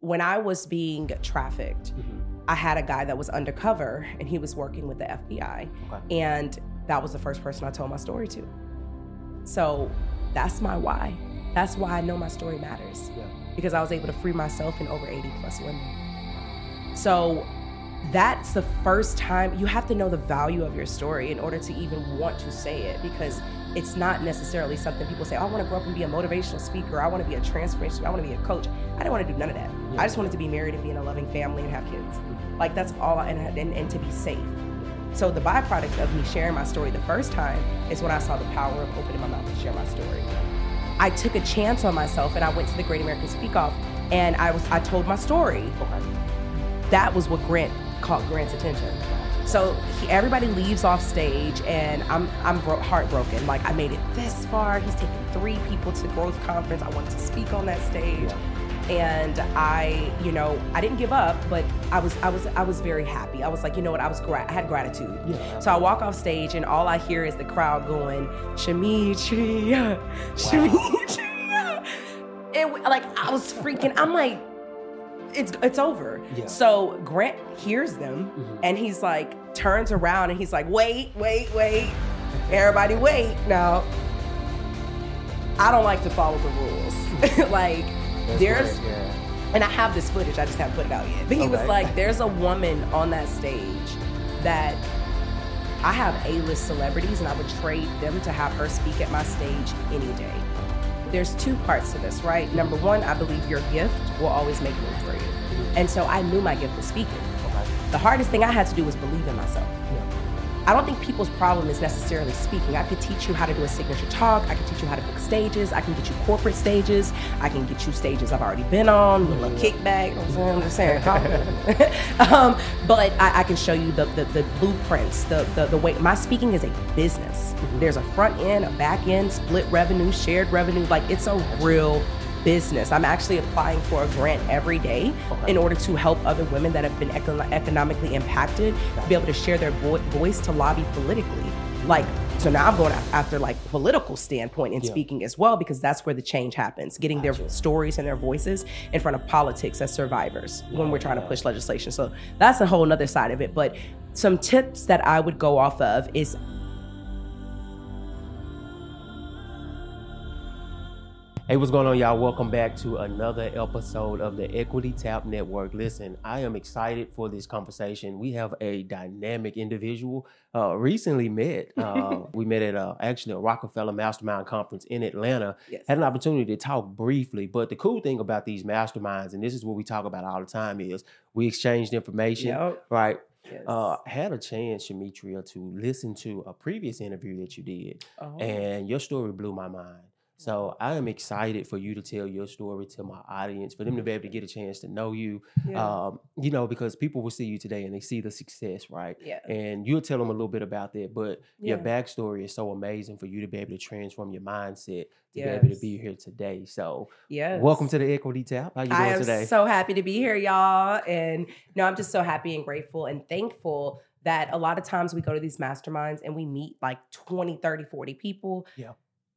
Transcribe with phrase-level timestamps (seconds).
[0.00, 2.22] when I was being trafficked, Mhm.
[2.46, 5.68] I had a guy that was undercover and he was working with the FBI.
[5.92, 6.20] Okay.
[6.20, 8.42] And that was the first person I told my story to.
[9.44, 9.90] So
[10.34, 11.14] that's my why.
[11.54, 13.10] That's why I know my story matters.
[13.16, 13.24] Yeah.
[13.56, 15.80] Because I was able to free myself and over 80 plus women.
[16.94, 17.44] So
[18.12, 21.58] that's the first time you have to know the value of your story in order
[21.58, 23.40] to even want to say it because
[23.74, 26.08] it's not necessarily something people say, oh, I want to grow up and be a
[26.08, 27.00] motivational speaker.
[27.00, 28.04] I want to be a transformation.
[28.04, 28.66] I want to be a coach.
[28.94, 29.70] I didn't want to do none of that.
[29.92, 30.02] Yeah.
[30.02, 32.02] I just wanted to be married and be in a loving family and have kids.
[32.02, 32.58] Mm-hmm.
[32.58, 34.38] Like that's all, and, and, and to be safe.
[35.12, 38.36] So the byproduct of me sharing my story the first time is when I saw
[38.36, 40.22] the power of opening my mouth to share my story.
[41.00, 43.72] I took a chance on myself and I went to the Great American Speak Off
[44.10, 45.72] and I was I told my story.
[45.80, 46.02] Okay.
[46.90, 48.94] That was what Grant caught Grant's attention.
[49.48, 53.46] So he, everybody leaves off stage and I'm I'm bro- heartbroken.
[53.46, 54.78] Like I made it this far.
[54.78, 56.82] He's taken three people to Growth Conference.
[56.82, 58.30] I wanted to speak on that stage.
[58.90, 62.80] And I, you know, I didn't give up, but I was, I was, I was
[62.80, 63.42] very happy.
[63.42, 64.00] I was like, you know what?
[64.00, 65.18] I was, gra- I had gratitude.
[65.26, 65.58] Yeah.
[65.60, 69.98] So I walk off stage and all I hear is the crowd going, Shametria,
[70.36, 71.84] Shametria.
[72.54, 73.92] It w- like I was freaking.
[73.98, 74.40] I'm like,
[75.38, 76.20] it's it's over.
[76.36, 76.46] Yeah.
[76.46, 78.58] So Grant hears them Mhm.
[78.62, 81.90] and he's like turns around and he's like, wait, wait, wait.
[82.50, 83.36] Everybody wait.
[83.46, 83.84] Now
[85.58, 86.94] I don't like to follow the rules.
[87.50, 87.84] like
[88.26, 89.52] That's there's yeah.
[89.54, 91.28] and I have this footage, I just haven't put it out yet.
[91.28, 93.90] But he was like, there's a woman on that stage
[94.42, 94.74] that
[95.82, 99.22] I have A-list celebrities and I would trade them to have her speak at my
[99.22, 100.34] stage any day.
[101.10, 102.52] There's two parts to this, right?
[102.54, 105.32] Number one, I believe your gift will always make room for you.
[105.74, 107.18] And so I knew my gift was speaking.
[107.90, 109.66] The hardest thing I had to do was believe in myself.
[109.92, 110.07] Yeah.
[110.68, 112.76] I don't think people's problem is necessarily speaking.
[112.76, 114.42] I could teach you how to do a signature talk.
[114.50, 115.72] I can teach you how to book stages.
[115.72, 117.10] I can get you corporate stages.
[117.40, 120.10] I can get you stages I've already been on with a little kickback.
[120.10, 121.02] You know what I'm just saying.
[122.30, 122.54] um,
[122.86, 125.94] but I, I can show you the, the, the blueprints, the, the, the way.
[126.00, 127.54] My speaking is a business.
[127.76, 130.84] There's a front end, a back end, split revenue, shared revenue.
[130.88, 132.04] Like it's a real
[132.44, 132.92] business.
[132.92, 135.50] I'm actually applying for a grant every day Okay.
[135.50, 139.26] in order to help other women that have been econo- economically impacted to be able
[139.26, 141.44] to share their vo- voice to lobby politically.
[141.86, 142.04] Like,
[142.38, 144.90] so now I'm going after like political standpoint and Yeah.
[144.90, 146.98] speaking as well because that's where the change happens.
[146.98, 151.16] Getting their stories and their voices in front of politics as survivors when we're trying
[151.20, 151.90] to push legislation.
[151.90, 153.54] So that's a whole nother side of it.
[153.54, 153.74] But
[154.12, 156.36] some tips that I would go off of is
[161.48, 162.18] Hey, what's going on, y'all?
[162.18, 165.72] Welcome back to another episode of the Equity Tap Network.
[165.72, 168.18] Listen, I am excited for this conversation.
[168.18, 170.26] We have a dynamic individual.
[170.54, 171.70] Uh, recently met.
[171.78, 175.56] Uh, we met at uh, actually a Rockefeller Mastermind Conference in Atlanta.
[175.70, 175.84] yes.
[175.88, 179.54] Had an opportunity to talk briefly, but the cool thing about these masterminds, and this
[179.54, 182.84] is what we talk about all the time, is we exchanged information, Yep.
[182.90, 183.20] right?
[183.50, 183.62] Yes.
[183.66, 188.36] Uh, had a chance, Shametria, to listen to a previous interview that you did Oh.
[188.38, 189.96] and your story blew my mind.
[190.38, 193.96] So I am excited for you to tell your story to my audience, for them
[193.96, 195.42] to be able to get a chance to know you.
[195.66, 196.06] yeah.
[196.06, 199.16] Um, you know, because people will see you today and they see the success, right?
[199.20, 199.40] yeah.
[199.48, 203.18] And you'll tell them a little bit about that, but your backstory is so amazing
[203.18, 206.14] for you to be able to transform your mindset to be able to be here
[206.14, 206.64] today.
[206.66, 207.60] So Yes.
[207.60, 208.72] welcome to the Equity Tap.
[208.76, 209.10] How you doing today?
[209.10, 209.44] I am today?
[209.46, 211.02] so happy to be here, y'all.
[211.04, 215.14] And no, I'm just so happy and grateful and thankful that a lot of times
[215.14, 218.66] we go to these masterminds and we meet like 20, 30, 40 people.
[218.76, 218.92] Yeah.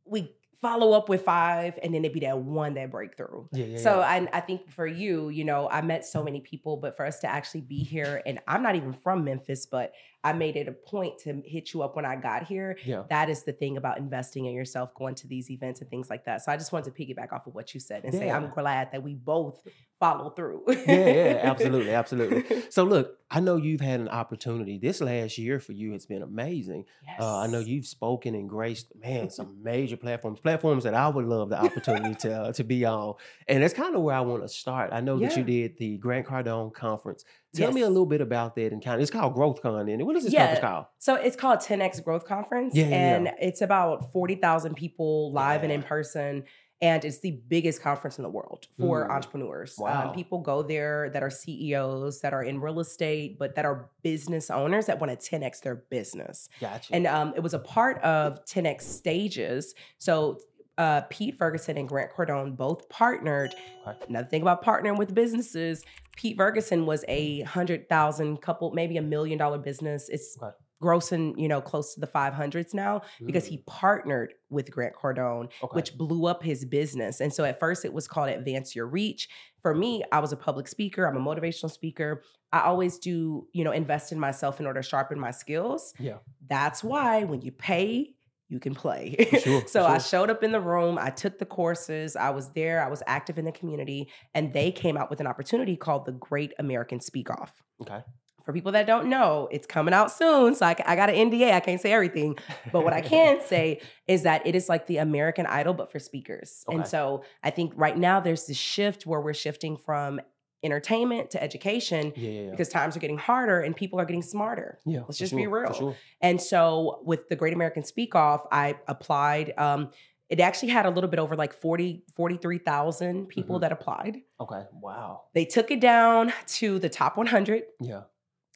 [0.06, 3.48] We follow up with five and then it'd be that one that breakthrough.
[3.52, 4.08] yeah, yeah, So yeah.
[4.08, 7.20] I, I think for you, you know, I met so many people, but for us
[7.20, 10.72] to actually be here, and I'm not even from Memphis, but I made it a
[10.72, 12.78] point to hit you up when I got here.
[12.86, 13.04] yeah.
[13.10, 16.26] That is the thing about investing in yourself, going to these events and things like
[16.26, 16.44] that.
[16.44, 18.92] So I just wanted to piggyback off of what you said and say I'm glad
[18.92, 19.62] that we both
[20.00, 20.64] follow through.
[20.68, 22.64] yeah, yeah, absolutely, absolutely.
[22.72, 24.78] So look, I know you've had an opportunity.
[24.78, 26.86] This last year for you has been amazing.
[27.20, 31.26] Uh, I know you've spoken and graced, man, some major platforms, platforms that I would
[31.26, 33.16] love the opportunity to uh, to be on,
[33.48, 34.92] and that's kind of where I want to start.
[34.94, 37.26] I know that you did the Grant Cardone conference.
[37.54, 39.02] Tell me a little bit about that and kind of.
[39.02, 40.48] It's called GrowthCon, and what is this Yeah.
[40.48, 40.86] conference called?
[41.00, 43.16] So it's called 10X Growth Conference, Yeah, yeah, yeah.
[43.16, 46.44] and it's about 40,000 people live and in person.
[46.84, 49.12] And it's the biggest conference in the world for Mm.
[49.12, 49.76] entrepreneurs.
[49.78, 50.08] Wow.
[50.08, 53.92] Um, people go there that are CEOs, that are in real estate, but that are
[54.02, 56.50] business owners that want to 10X their business.
[56.60, 56.92] Gotcha.
[56.96, 59.76] And um, it was a part of 10X stages.
[60.00, 60.40] So
[60.82, 63.54] uh, Pete Ferguson and Grant Cardone both partnered.
[63.88, 63.98] Okay.
[64.10, 65.84] Another thing about partnering with businesses,
[66.16, 70.10] Pete Ferguson was a hundred thousand couple, maybe a million dollar business.
[70.10, 70.56] It's Okay.
[70.82, 75.50] grossing, you know, close to the 500s now because he partnered with Grant Cardone, Mm,
[75.66, 75.76] Okay.
[75.76, 77.22] which blew up his business.
[77.22, 79.30] And so at first it was called Advance Your Reach.
[79.62, 82.24] For me, I was a public speaker, I'm a motivational speaker.
[82.52, 85.94] I always do, you know, invest in myself in order to sharpen my skills.
[86.00, 86.18] Yeah.
[86.50, 88.16] That's why when you pay,
[88.52, 89.16] you can play.
[89.42, 92.84] Sure, so I showed up in the room, I took the courses, I was there,
[92.84, 96.12] I was active in the community, and they came out with an opportunity called the
[96.12, 97.64] Great American Speak Off.
[97.82, 98.04] Okay.
[98.44, 100.56] For people that don't know, it's coming out soon.
[100.56, 101.54] So I, I got an NDA.
[101.54, 102.38] I can't say everything.
[102.72, 106.00] But what I can say is that it is like the American Idol, but for
[106.00, 106.66] speakers.
[106.68, 106.76] Okay.
[106.76, 110.20] And so I think right now there's this shift where we're shifting from
[110.64, 112.52] entertainment to education Yeah, yeah, yeah.
[112.52, 114.80] because times are getting harder and people are getting smarter.
[114.86, 115.74] yeah, let's just be sure, for real.
[115.74, 115.96] sure.
[116.22, 119.54] And so with the Great American Speak Off, I applied.
[119.58, 119.90] Um,
[120.30, 123.62] it actually had a little bit over like 40, 43,000 people Mhm.
[123.62, 124.22] that applied.
[124.40, 124.64] Okay.
[124.74, 125.24] Wow.
[125.34, 127.64] They took it down to the top 100.
[127.82, 128.04] Yeah.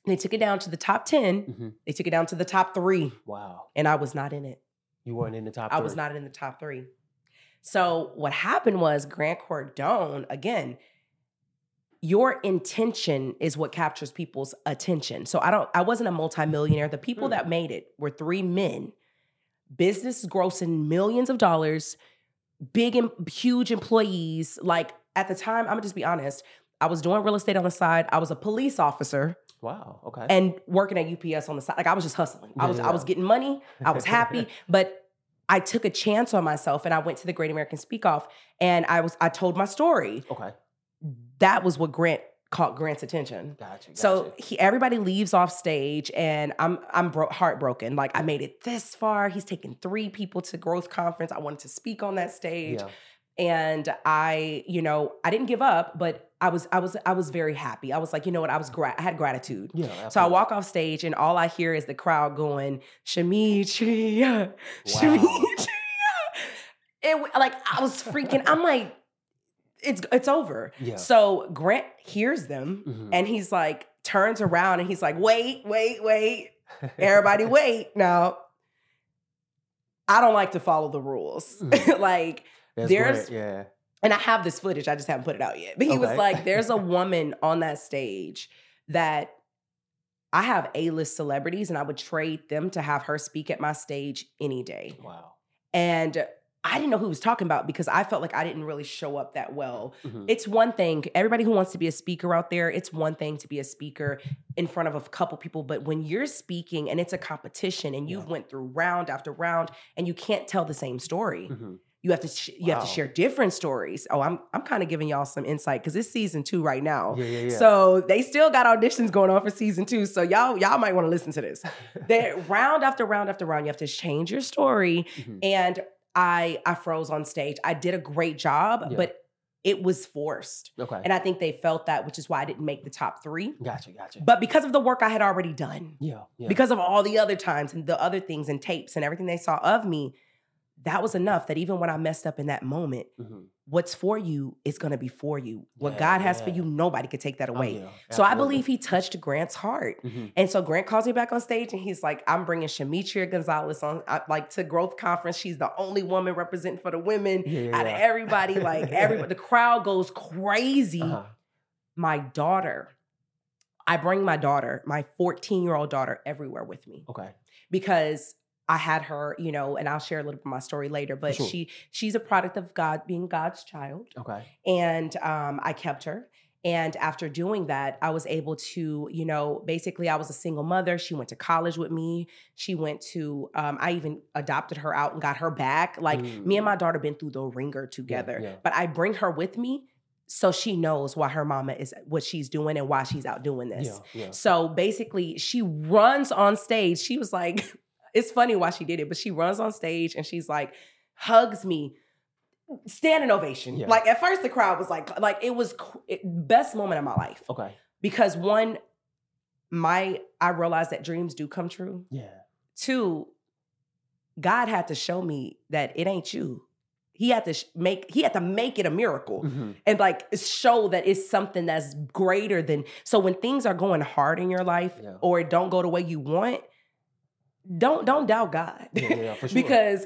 [0.05, 1.41] They took it down to the top 10.
[1.41, 3.65] hmm They took it down to the top three, Wow.
[3.75, 4.61] and I was not in it.
[5.03, 5.73] You weren't in the top.
[5.73, 6.85] I was not in the top three.
[7.61, 10.77] So what happened was Grant Cardone, again,
[12.05, 15.25] your intention is what captures people's attention.
[15.25, 16.87] So I don't, I wasn't a multimillionaire.
[16.87, 17.31] The people Hmm.
[17.31, 18.91] that made it were three men,
[19.75, 21.97] business grossing millions of dollars,
[22.73, 24.59] big, and huge employees.
[24.61, 26.43] Like at the time, I'm gonna just be honest.
[26.79, 28.05] I was doing real estate on the side.
[28.09, 30.01] I was a police officer Wow.
[30.07, 30.25] Okay.
[30.29, 31.77] and working at UPS on the side.
[31.77, 32.51] Like I was just hustling.
[32.59, 32.87] I was yeah.
[32.87, 33.61] I was getting money.
[33.83, 35.01] I was happy, but
[35.47, 38.27] I took a chance on myself and I went to the Great American Speak Off
[38.61, 40.23] and I was I told my story.
[40.29, 40.51] okay.
[41.39, 42.21] That was what Grant
[42.51, 43.55] caught Grant's attention.
[43.59, 43.89] Gotcha.
[43.89, 43.95] gotcha.
[43.95, 47.95] So he, everybody leaves off stage, and I'm I'm bro- heartbroken.
[47.95, 49.29] Like I made it this far.
[49.29, 51.31] He's taken three people to Growth Conference.
[51.31, 52.87] I wanted to speak on that stage, yeah.
[53.45, 57.29] and I, you know, I didn't give up, but I was I was I was
[57.29, 57.91] very happy.
[57.91, 58.49] I was like, you know what?
[58.49, 59.71] I was gra- I had gratitude.
[59.73, 60.09] Yeah.
[60.09, 64.53] So I walk off stage and all I hear is the crowd going, Shametria,
[64.85, 65.67] Shametria.
[67.01, 68.95] It like I was freaking, I'm like,
[69.85, 70.71] it's it's over.
[70.79, 70.95] Yeah.
[70.97, 73.09] So Grant hears them Mhm.
[73.13, 76.51] and he's like, turns around and he's like, wait, wait, wait.
[76.99, 77.95] Everybody wait.
[77.95, 78.37] Now,
[80.07, 81.57] I don't like to follow the rules.
[81.61, 81.99] Mhm.
[81.99, 82.43] like,
[82.75, 83.63] That's there's- Yeah.
[84.03, 85.75] and I have this footage, I just haven't put it out yet.
[85.77, 88.49] But he was like, there's a woman on that stage
[88.89, 89.31] that
[90.31, 93.59] I have A list celebrities and I would trade them to have her speak at
[93.59, 94.97] my stage any day.
[95.03, 95.31] Wow.
[95.73, 96.25] And
[96.67, 98.83] I didn't know who he was talking about because I felt like I didn't really
[98.83, 99.93] show up that well.
[100.03, 100.25] Mhm.
[100.27, 103.37] It's one thing, everybody who wants to be a speaker out there, it's one thing
[103.37, 104.19] to be a speaker
[104.57, 108.09] in front of a couple people, but when you're speaking and it's a competition and
[108.09, 108.31] you've Yeah.
[108.31, 111.49] went through round after round and you can't tell the same story.
[111.51, 111.77] Mhm.
[112.01, 114.05] You have to sh- you have to share different stories.
[114.11, 117.15] Oh, I'm I'm kind of giving y'all some insight because it's season two right now.
[117.17, 117.57] Yeah, yeah, yeah.
[117.57, 120.05] So they still got auditions going on for season two.
[120.05, 121.63] So y'all y'all might want to listen to this.
[122.09, 125.07] That round after round after round, you have to change your story.
[125.17, 125.39] Mhm.
[125.41, 125.83] And
[126.15, 127.57] I I froze on stage.
[127.63, 128.97] I did a great job, Yeah.
[128.97, 129.17] but
[129.63, 130.71] it was forced.
[130.79, 131.01] Okay.
[131.03, 133.53] And I think they felt that, which is why I didn't make the top three.
[133.63, 133.91] gotcha.
[133.91, 134.21] Gotcha.
[134.21, 136.21] But because of the work I had already done, yeah.
[136.37, 136.47] Yeah.
[136.47, 139.37] because of all the other times and the other things and tapes and everything they
[139.37, 140.13] saw of me,
[140.83, 143.45] that was enough that even when I messed up in that moment, Mhm.
[143.67, 145.65] What's for you is going to be for you.
[145.77, 147.79] What Yeah, God has for you, nobody could take that Oh, away.
[147.79, 150.03] yeah, So I believe he touched Grant's heart.
[150.03, 150.33] Mhm.
[150.37, 153.81] And so Grant calls me back on stage and he's like, I'm bringing Shametria Gonzales
[153.81, 155.37] on like to growth conference.
[155.37, 158.59] She's the only woman representing for the women Yeah, yeah, out of everybody.
[158.59, 161.01] Like everybody, the crowd goes crazy.
[161.01, 161.23] Uh-huh.
[161.95, 162.95] My daughter,
[163.87, 167.29] I bring my daughter, my 14 year old daughter, everywhere with me Okay.
[167.71, 168.35] because
[168.67, 171.15] I had her, you know, and I'll share a little bit of my story later.
[171.15, 171.47] But sure.
[171.47, 174.43] she she's a product of God being God's child Okay.
[174.65, 176.27] and um, I kept her.
[176.63, 180.63] And after doing that, I was able to, you know, basically, I was a single
[180.63, 180.97] mother.
[180.97, 182.27] She went to college with me.
[182.55, 185.97] She went to, um, I even adopted her out and got her back.
[186.01, 188.39] Like me and my daughter been through the ringer together.
[188.39, 188.43] Mm.
[188.43, 188.55] yeah.
[188.63, 189.83] But I bring her with me
[190.27, 193.69] so she knows why her mama is what she's doing and why she's out doing
[193.69, 194.01] this.
[194.13, 194.25] Yeah.
[194.25, 194.31] Yeah.
[194.31, 196.97] So basically, she runs on stage.
[196.99, 197.71] She was like,
[198.15, 200.73] it's funny why she did it, but she runs on stage and she's like,
[201.13, 201.93] hugs me,
[202.87, 203.77] standing ovation.
[203.77, 203.87] Yeah.
[203.87, 205.75] Like at first, the crowd was like, like it was
[206.07, 207.75] it, best moment of my life Okay.
[208.01, 208.77] because one,
[209.69, 212.05] my I realized that dreams do come true.
[212.09, 212.29] Yeah.
[212.75, 213.27] Two,
[214.39, 216.63] God had to show me that it ain't you.
[217.13, 219.75] He had to sh- make he had to make it a miracle Mhm.
[219.85, 224.37] and like show that it's something that's greater than so when things are going hard
[224.39, 225.13] in your life Yeah.
[225.21, 226.59] or it don't go the way you want
[227.77, 229.49] don't don't doubt god Yeah, yeah, sure.
[229.53, 230.05] because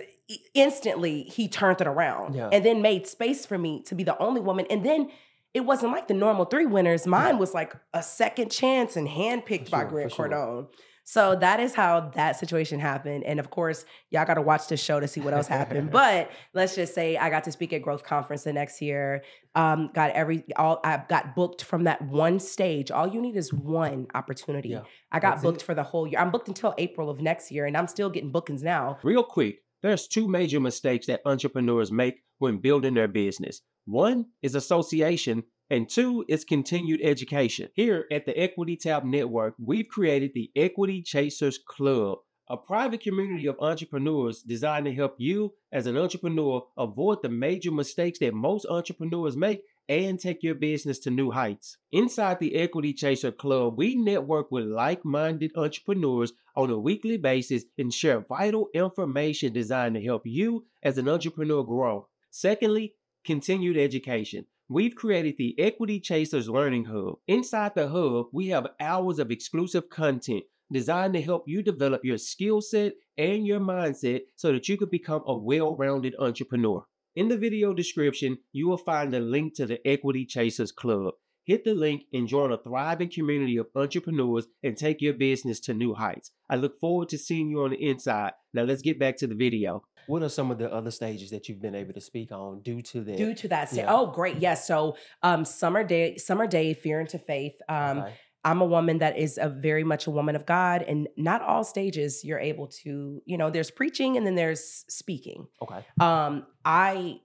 [0.53, 2.49] instantly he turned it around Yeah.
[2.51, 5.09] and then made space for me to be the only woman and then
[5.53, 9.69] it wasn't like the normal three winners mine was like a second chance and handpicked
[9.71, 10.67] by grant for sure.
[11.09, 13.23] So that is how that situation happened.
[13.23, 15.89] And of course, y'all got to watch the show to see what else happened.
[15.91, 19.23] but let's just say I got to speak at Growth Conference the next year.
[19.55, 22.91] Um, got every all I got booked from that one stage.
[22.91, 24.69] All you need is one opportunity.
[24.69, 25.65] Yeah, I got booked it.
[25.65, 26.19] for the whole year.
[26.19, 28.99] I'm booked until April of next year, and I'm still getting bookings now.
[29.01, 33.61] Real quick, there's two major mistakes that entrepreneurs make when building their business.
[33.87, 37.69] One is association, and two is continued education.
[37.73, 43.45] Here at the Equity Tap Network, we've created the Equity Chasers Club, a private community
[43.45, 48.65] of entrepreneurs designed to help you as an entrepreneur avoid the major mistakes that most
[48.65, 51.77] entrepreneurs make and take your business to new heights.
[51.91, 57.65] Inside the Equity Chaser Club, we network with like minded entrepreneurs on a weekly basis
[57.77, 62.07] and share vital information designed to help you as an entrepreneur grow.
[62.31, 64.45] Secondly, continued education.
[64.71, 67.15] We've created the Equity Chasers Learning Hub.
[67.27, 72.19] Inside the hub, we have hours of exclusive content designed to help you develop your
[72.19, 76.85] skill set and your mindset so that you can become a well rounded entrepreneur.
[77.15, 81.15] In the video description, you will find a link to the Equity Chasers Club.
[81.45, 85.73] Hit the link and join a thriving community of entrepreneurs and take your business to
[85.73, 86.29] new heights.
[86.47, 88.33] I look forward to seeing you on the inside.
[88.53, 89.81] Now let's get back to the video.
[90.09, 92.81] What are some of the other stages that you've been able to speak on due
[92.81, 93.17] to that?
[93.17, 93.93] Due to that, sta- Yeah.
[93.95, 94.65] oh great, yes.
[94.67, 97.55] So, um, summer day, summer day, fear into faith.
[97.69, 98.13] Um, Okay.
[98.43, 101.63] I'm a woman that is a very much a woman of God, and not all
[101.63, 105.47] stages you're able to, you know, there's preaching and then there's speaking.
[105.61, 105.85] okay.
[105.99, 107.19] Um, I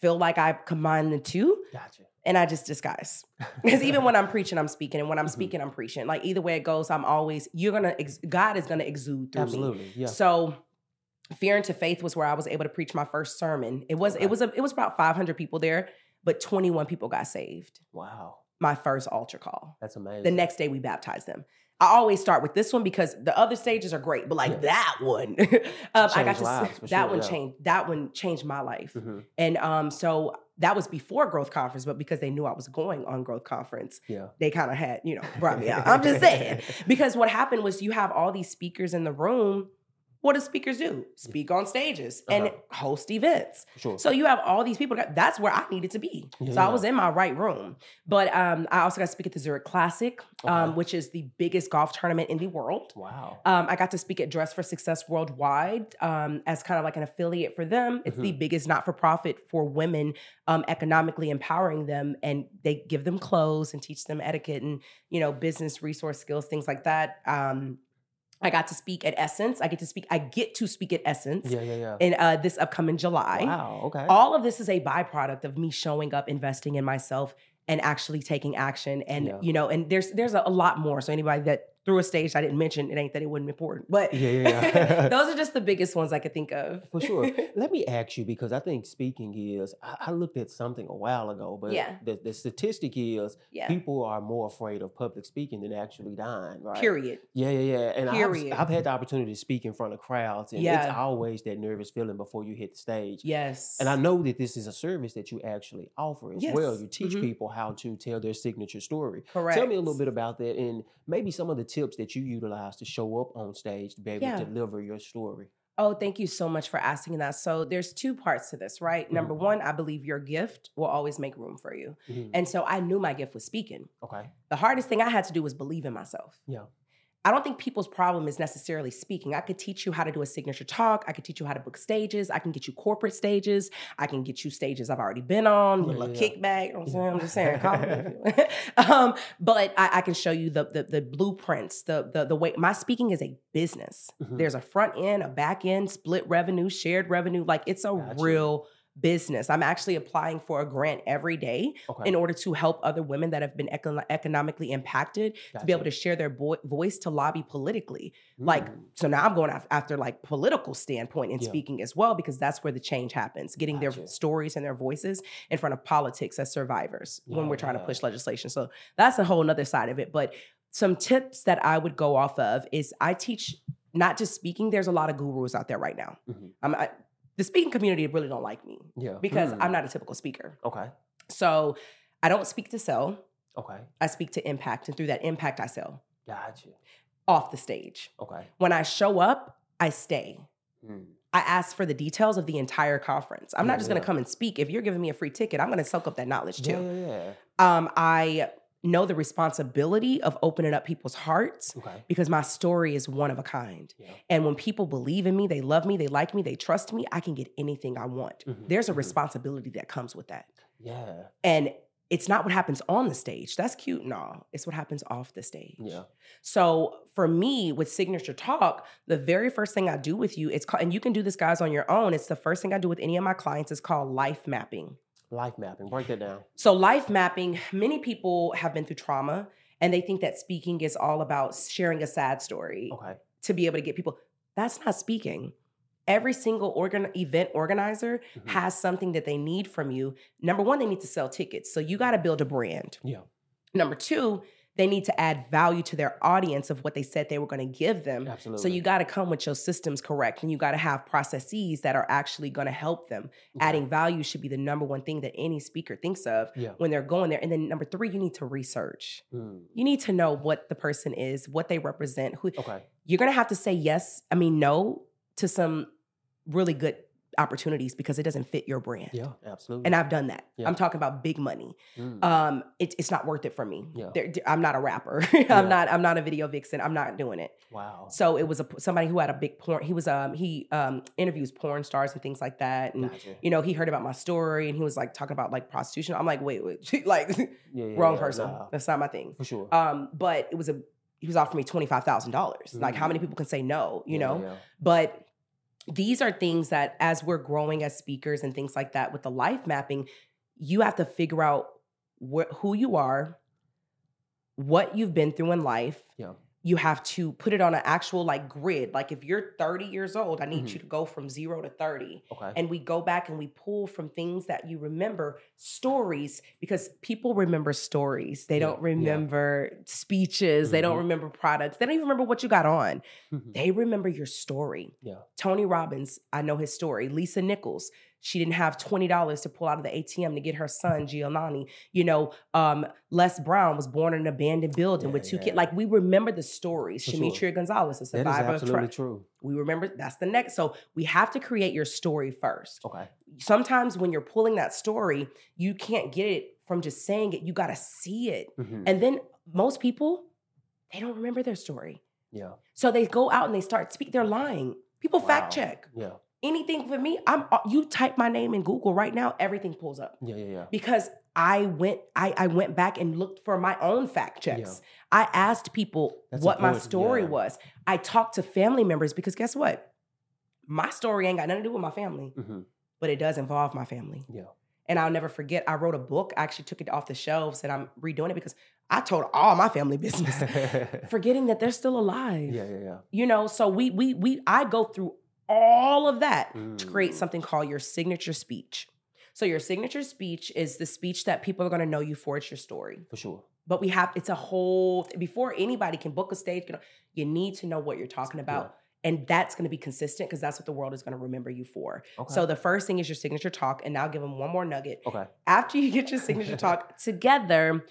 [0.00, 2.02] feel like I combine the two Gotcha.
[2.24, 3.24] and I just disguise.
[3.62, 5.30] Because even when I'm preaching, I'm speaking, and when I'm Mhm.
[5.38, 6.06] speaking, I'm preaching.
[6.06, 9.42] Like either way it goes, I'm always you're gonna ex- God is gonna exude through
[9.42, 9.46] me.
[9.48, 9.92] Absolutely.
[9.96, 10.06] Yeah.
[10.08, 10.54] So
[11.38, 13.84] Fear into Faith was where I was able to preach my first sermon.
[13.88, 14.24] It was Okay.
[14.24, 15.88] it was a, it was about 500 people there,
[16.22, 17.80] but 21 people got saved.
[17.92, 18.36] Wow.
[18.60, 19.76] My first altar call.
[19.80, 20.22] That's amazing.
[20.24, 21.44] The next day we baptized them.
[21.80, 24.58] I always start with this one because the other stages are great, but like Yeah.
[24.58, 25.34] that one,
[25.94, 27.28] um, I got to lives, that sure, one yeah.
[27.28, 27.64] changed.
[27.64, 29.24] That one changed my life, Mhm.
[29.36, 33.04] and um, so that was before Growth Conference, but because they knew I was going
[33.06, 34.28] on Growth Conference, Yeah.
[34.38, 35.84] they kind of had you know brought me out.
[35.86, 39.68] I'm just saying because what happened was you have all these speakers in the room.
[40.24, 41.04] What do speakers do?
[41.16, 42.56] Speak on stages and Uh-huh.
[42.86, 43.66] host events.
[43.76, 43.98] Sure.
[43.98, 44.96] So you have all these people.
[45.14, 46.30] That's where I needed to be.
[46.50, 47.76] So I was in my right room.
[48.06, 51.26] But um, I also got to speak at the Zurich Classic, um, which is the
[51.36, 52.94] biggest golf tournament in the world.
[52.96, 53.40] wow.
[53.44, 56.96] Um, I got to speak at Dress for Success Worldwide um, as kind of like
[56.96, 58.00] an affiliate for them.
[58.06, 60.14] It's the biggest not for profit for women,
[60.48, 65.20] um, economically empowering them, and they give them clothes and teach them etiquette and you
[65.20, 67.18] know business resource skills, things like that.
[68.42, 69.60] I got to speak at Essence.
[69.60, 70.06] I get to speak.
[70.10, 71.62] I get to speak at Essence yeah.
[71.62, 71.76] Yeah.
[71.76, 71.96] Yeah.
[72.00, 73.40] in uh, this upcoming July.
[73.44, 73.82] Wow.
[73.84, 74.06] Okay.
[74.08, 77.34] All of this is a byproduct of me showing up, investing in myself,
[77.68, 79.02] and actually taking action.
[79.02, 79.38] And Yeah.
[79.40, 81.00] you know, and there's there's a, a lot more.
[81.00, 83.90] So anybody that threw a stage I didn't mention, it ain't that it wasn't important.
[83.90, 85.08] But Yeah, yeah, yeah.
[85.14, 86.88] those are just the biggest ones I could think of.
[86.90, 87.30] For sure.
[87.56, 89.74] Let me ask you because I think speaking is.
[89.82, 91.96] I, I looked at something a while ago, but Yeah.
[92.04, 93.68] the, the statistic is yeah.
[93.68, 96.62] people are more afraid of public speaking than actually dying.
[96.62, 96.80] Right.
[96.80, 97.18] Period.
[97.34, 97.78] Yeah, yeah, yeah.
[97.96, 98.52] And I've, Period.
[98.52, 100.86] I've had the opportunity to speak in front of crowds, and Yeah.
[100.86, 103.20] it's always that nervous feeling before you hit the stage.
[103.24, 103.76] Yes.
[103.80, 106.78] And I know that this is a service that you actually offer as well.
[106.80, 107.20] You teach Mhm.
[107.20, 109.22] people how to tell their signature story.
[109.32, 109.58] correct.
[109.58, 112.22] Tell me a little bit about that and maybe some of the tips that you
[112.22, 114.38] utilize to show up on stage to be able Yeah.
[114.38, 115.48] to deliver your story.
[115.76, 117.34] Oh, thank you so much for asking that.
[117.34, 119.06] So there's two parts to this, right?
[119.06, 119.14] Mm-hmm.
[119.16, 121.96] Number one, I believe your gift will always make room for you.
[122.08, 122.30] Mhm.
[122.32, 123.88] And so I knew my gift was speaking.
[124.00, 124.30] Okay.
[124.50, 126.40] The hardest thing I had to do was believe in myself.
[126.46, 126.66] Yeah.
[127.24, 129.34] I don't think people's problem is necessarily speaking.
[129.34, 131.04] I could teach you how to do a signature talk.
[131.08, 132.28] I could teach you how to book stages.
[132.30, 133.70] I can get you corporate stages.
[133.98, 136.66] I can get you stages I've already been on with Yeah, a yeah, kickback.
[136.68, 137.08] You know what I'm saying?
[137.08, 137.60] I'm just saying.
[137.60, 141.82] call me if you- um, but I, I can show you the, the the blueprints,
[141.82, 144.10] the the the way my speaking is a business.
[144.22, 144.38] Mhm.
[144.38, 147.44] There's a front end, a back end, split revenue, shared revenue.
[147.46, 148.22] Like it's a Gotcha.
[148.22, 148.66] real
[149.00, 149.50] business.
[149.50, 152.08] I'm actually applying for a grant every day Okay.
[152.08, 155.84] in order to help other women that have been econo- economically impacted to be able
[155.84, 158.12] to share their vo- voice to lobby politically.
[158.38, 158.84] Like, Mm.
[158.94, 161.48] so now I'm going af- after like political standpoint and Yeah.
[161.48, 165.22] speaking as well, because that's where the change happens, getting their stories and their voices
[165.50, 167.80] in front of politics as survivors when we're trying yeah.
[167.80, 168.48] to push legislation.
[168.48, 170.12] So that's a whole nother side of it.
[170.12, 170.34] But
[170.70, 173.56] some tips that I would go off of is I teach
[173.96, 176.18] not just speaking, there's a lot of gurus out there right now.
[176.28, 176.50] Mhm.
[176.64, 176.90] I'm, I,
[177.36, 179.18] the speaking community really don't like me Yeah.
[179.20, 179.58] because Mm.
[179.60, 180.58] I'm not a typical speaker.
[180.64, 180.90] Okay.
[181.28, 181.76] So
[182.22, 183.18] I don't speak to sell.
[183.56, 183.78] Okay.
[184.00, 186.68] I speak to impact, and through that impact, I sell Gotcha.
[187.28, 188.10] off the stage.
[188.20, 188.46] Okay.
[188.58, 190.40] When I show up, I stay.
[190.88, 191.06] Mm.
[191.32, 193.54] I ask for the details of the entire conference.
[193.56, 194.00] I'm Yeah, not just going yeah.
[194.02, 194.58] to come and speak.
[194.58, 196.76] If you're giving me a free ticket, I'm going to soak up that knowledge Yeah,
[196.78, 196.82] too.
[197.06, 197.76] yeah, yeah.
[197.76, 198.50] Um, I
[198.84, 202.04] know the responsibility of opening up people's hearts Okay.
[202.06, 203.92] because my story is one of a kind.
[203.98, 204.08] Yeah.
[204.30, 207.04] And when people believe in me, they love me, they like me, they trust me,
[207.10, 208.44] I can get anything I want.
[208.46, 208.96] Mhm, There's a mhm.
[208.98, 210.46] responsibility that comes with that.
[210.78, 211.24] Yeah.
[211.42, 211.72] And
[212.10, 213.56] it's not what happens on the stage.
[213.56, 214.46] That's cute and all.
[214.52, 215.76] It's what happens off the stage.
[215.78, 216.02] Yeah.
[216.42, 220.66] So for me, with Signature Talk, the very first thing I do with you, it's
[220.66, 222.12] called, and you can do this, guys, on your own.
[222.12, 223.72] It's the first thing I do with any of my clients.
[223.72, 224.98] It's called life mapping.
[225.34, 225.88] Life mapping.
[225.88, 226.40] Break that down.
[226.54, 229.48] So life mapping, many people have been through trauma
[229.80, 233.14] and they think that speaking is all about sharing a sad story Okay.
[233.42, 234.16] to be able to get people.
[234.54, 235.52] That's not speaking.
[236.06, 238.48] Every single organ event organizer Mhm.
[238.50, 240.14] has something that they need from you.
[240.40, 241.72] Number one, they need to sell tickets.
[241.72, 242.98] So you got to build a brand.
[243.02, 243.22] Yeah.
[243.72, 244.42] Number two,
[244.76, 247.60] they need to add value to their audience of what they said they were going
[247.72, 248.26] to give them.
[248.26, 248.60] Absolutely.
[248.62, 251.82] So you got to come with your systems correct and you got to have processes
[251.82, 253.30] that are actually going to help them.
[253.60, 256.70] Adding value should be the number one thing that any speaker thinks of Yeah.
[256.78, 257.38] when they're going there.
[257.40, 259.22] And then number 3, you need to research.
[259.32, 259.62] Mm.
[259.74, 262.82] You need to know what the person is, what they represent, who Okay.
[263.04, 265.02] you're going to have to say yes, I mean no
[265.36, 265.86] to some
[266.46, 266.96] really good
[267.38, 269.10] opportunities because it doesn't fit your brand.
[269.12, 269.28] Yeah.
[269.46, 269.86] Absolutely.
[269.86, 270.46] And I've done that.
[270.56, 270.68] Yeah.
[270.68, 272.24] I'm talking about big money Mm.
[272.24, 274.10] um it, it's not worth it for me Yeah.
[274.14, 277.38] There- i'm not a rapper i'm not i'm not a video vixen i'm not doing
[277.38, 278.06] it wow.
[278.10, 281.02] so it was a somebody who had a big porn he was um he um
[281.16, 283.30] interviews porn stars and things like that and Gotcha.
[283.42, 286.14] you know he heard about my story and he was like talking about like prostitution
[286.16, 289.34] i'm like wait wait like Yeah, yeah, wrong yeah, person nah, that's not my thing
[289.36, 289.68] for sure.
[289.74, 290.80] um but it was a
[291.20, 293.22] he was offering me $25000 like how many Mm.
[293.22, 294.54] people can say no you Yeah, know yeah.
[294.80, 295.26] but
[295.86, 299.30] these are things that as we're growing as speakers and things like that with the
[299.30, 300.08] life mapping,
[300.56, 301.66] you have to figure out
[302.20, 303.38] wh- who you are,
[304.56, 306.00] what you've been through in life.
[306.16, 306.32] Yeah.
[306.66, 308.94] You have to put it on an actual like grid.
[308.94, 310.72] Like if you're 30 years old, I need Mhm.
[310.72, 312.52] you to go from 0 to 30 Okay.
[312.56, 317.34] and we go back and we pull from things that you remember stories because people
[317.34, 318.84] remember stories they Yeah, don't yeah.
[318.94, 321.00] remember speeches they don't Mhm.
[321.00, 323.02] remember products they don't even remember what you got on
[323.32, 323.52] Mhm.
[323.52, 325.16] they remember your story Yeah.
[325.36, 327.90] tony robbins i know his story lisa nichols
[328.26, 331.66] she didn't have $20 to pull out of the atm to get her son giovanni
[331.92, 335.42] you know um, les brown was born in an abandoned building with two yeah.
[335.44, 337.52] kids like we remember the stories For sure.
[337.52, 339.24] Gonzales a That is survivor of absolutely tra- true.
[339.42, 343.06] we remember that's the next so we have to create your story first Okay.
[343.38, 347.42] sometimes when you're pulling that story, you can't get it from just saying it.
[347.42, 348.46] You got to see it.
[348.58, 348.84] Mhm.
[348.86, 349.20] And then
[349.52, 350.24] most people,
[350.92, 352.02] they don't remember their story.
[352.32, 352.52] Yeah.
[352.74, 354.12] So they go out and they start speak.
[354.12, 354.76] They're lying.
[355.00, 356.12] People fact check Yeah.
[356.44, 357.18] Anything for me.
[357.26, 360.36] I'm uh, you type my name in Google right now, everything pulls up Yeah.
[360.36, 360.44] Yeah.
[360.44, 360.64] Yeah.
[360.70, 364.80] because I went I, I went back and looked for my own fact checks.
[365.10, 367.28] I asked people That's what my story yeah.
[367.28, 367.58] was.
[367.86, 369.92] I talked to family members because guess what?
[370.66, 372.60] My story ain't got nothing to do with my family, hmm
[373.00, 374.24] but it does involve my family.
[374.32, 374.44] Yeah.
[374.88, 376.32] And I'll never forget, I wrote a book.
[376.38, 378.54] I actually took it off the shelves and I'm redoing it because
[378.88, 380.42] I told all my family business,
[381.10, 382.54] forgetting that they're still alive.
[382.54, 382.78] Yeah, yeah.
[382.84, 382.96] Yeah.
[383.10, 385.14] You know, so we we we I go through
[385.48, 387.14] all of that to create Mm.
[387.14, 388.88] something called your signature speech.
[389.32, 392.36] So your signature speech is the speech that people are going to know you for.
[392.36, 393.00] It's your story.
[393.10, 393.42] For sure.
[393.66, 396.80] But we have it's a whole before anybody can book a stage, you, know,
[397.14, 398.76] you need to know what you're talking about.
[399.02, 401.50] And that's going to be consistent because that's what the world is going to remember
[401.50, 402.04] you for.
[402.18, 402.32] Okay.
[402.32, 404.64] So the first thing is your signature talk, and now I'll give them one more
[404.64, 405.24] nugget okay.
[405.46, 407.84] after you get your signature talk together,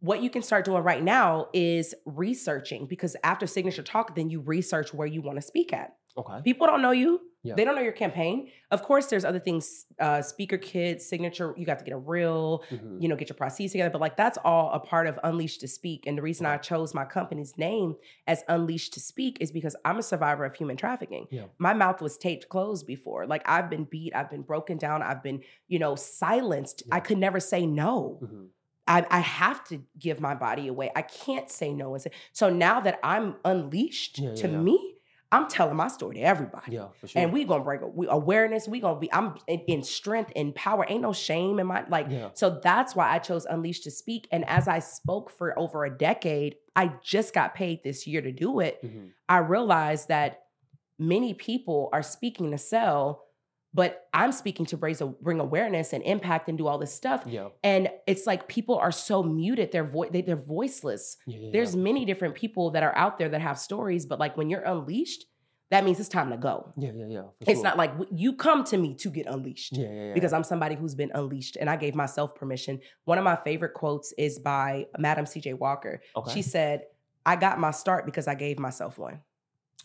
[0.00, 4.40] what you can start doing right now is researching because after signature talk, then you
[4.40, 5.94] research where you want to speak at.
[6.18, 6.40] Okay.
[6.44, 7.20] People don't know you.
[7.42, 7.54] Yeah.
[7.54, 8.48] They don't know your campaign.
[8.72, 12.64] Of course, there's other things, uh, speaker kit, signature, you got to get a reel,
[12.72, 13.00] Mhm.
[13.00, 13.90] you know, get your processes together.
[13.90, 16.06] But like that's all a part of Unleashed to Speak.
[16.08, 17.94] And the reason I chose my company's name
[18.26, 21.26] as Unleashed to Speak is because I'm a survivor of human trafficking.
[21.30, 21.44] Yeah.
[21.58, 23.26] My mouth was taped closed before.
[23.26, 26.82] Like I've been beat, I've been broken down, I've been, you know, silenced.
[26.90, 28.18] I could never say no.
[28.24, 28.48] Mhm.
[28.88, 30.90] I, I have to give my body away.
[30.96, 32.10] I can't say no and say.
[32.32, 34.58] So now that I'm unleashed Yeah, yeah, to yeah.
[34.58, 34.95] me,
[35.32, 36.72] I'm telling my story to everybody.
[36.72, 36.88] Yeah.
[37.00, 37.22] For sure.
[37.22, 38.68] And we gonna break we, awareness.
[38.68, 39.12] We gonna be.
[39.12, 40.86] I'm in, in strength, and power.
[40.88, 42.06] Ain't no shame in my like.
[42.08, 42.30] Yeah.
[42.34, 44.28] So that's why I chose Unleashed to speak.
[44.30, 48.32] And as I spoke for over a decade, I just got paid this year to
[48.32, 48.82] do it.
[48.84, 49.10] Mhm.
[49.28, 50.44] I realized that
[50.98, 53.25] many people are speaking to sell,
[53.76, 57.22] but I'm speaking to raise a, bring awareness and impact and do all this stuff.
[57.26, 57.48] Yeah.
[57.62, 61.18] And it's like people are so muted; they're vo- they, they're voiceless.
[61.26, 61.38] Yeah.
[61.38, 64.48] yeah, There's many different people that are out there that have stories, but like when
[64.48, 65.26] you're unleashed,
[65.70, 66.72] that means it's time to go.
[66.78, 66.92] Yeah.
[66.94, 67.06] Yeah.
[67.08, 67.22] Yeah.
[67.40, 67.62] It's sure.
[67.62, 69.88] not like you come to me to get unleashed Yeah.
[69.88, 70.06] Yeah.
[70.06, 70.14] yeah.
[70.14, 72.80] because I'm somebody who's been unleashed and I gave myself permission.
[73.04, 76.00] One of my favorite quotes is by Madam CJ Walker.
[76.16, 76.32] Okay.
[76.32, 76.84] She said,
[77.24, 79.20] I got my start because I gave myself one.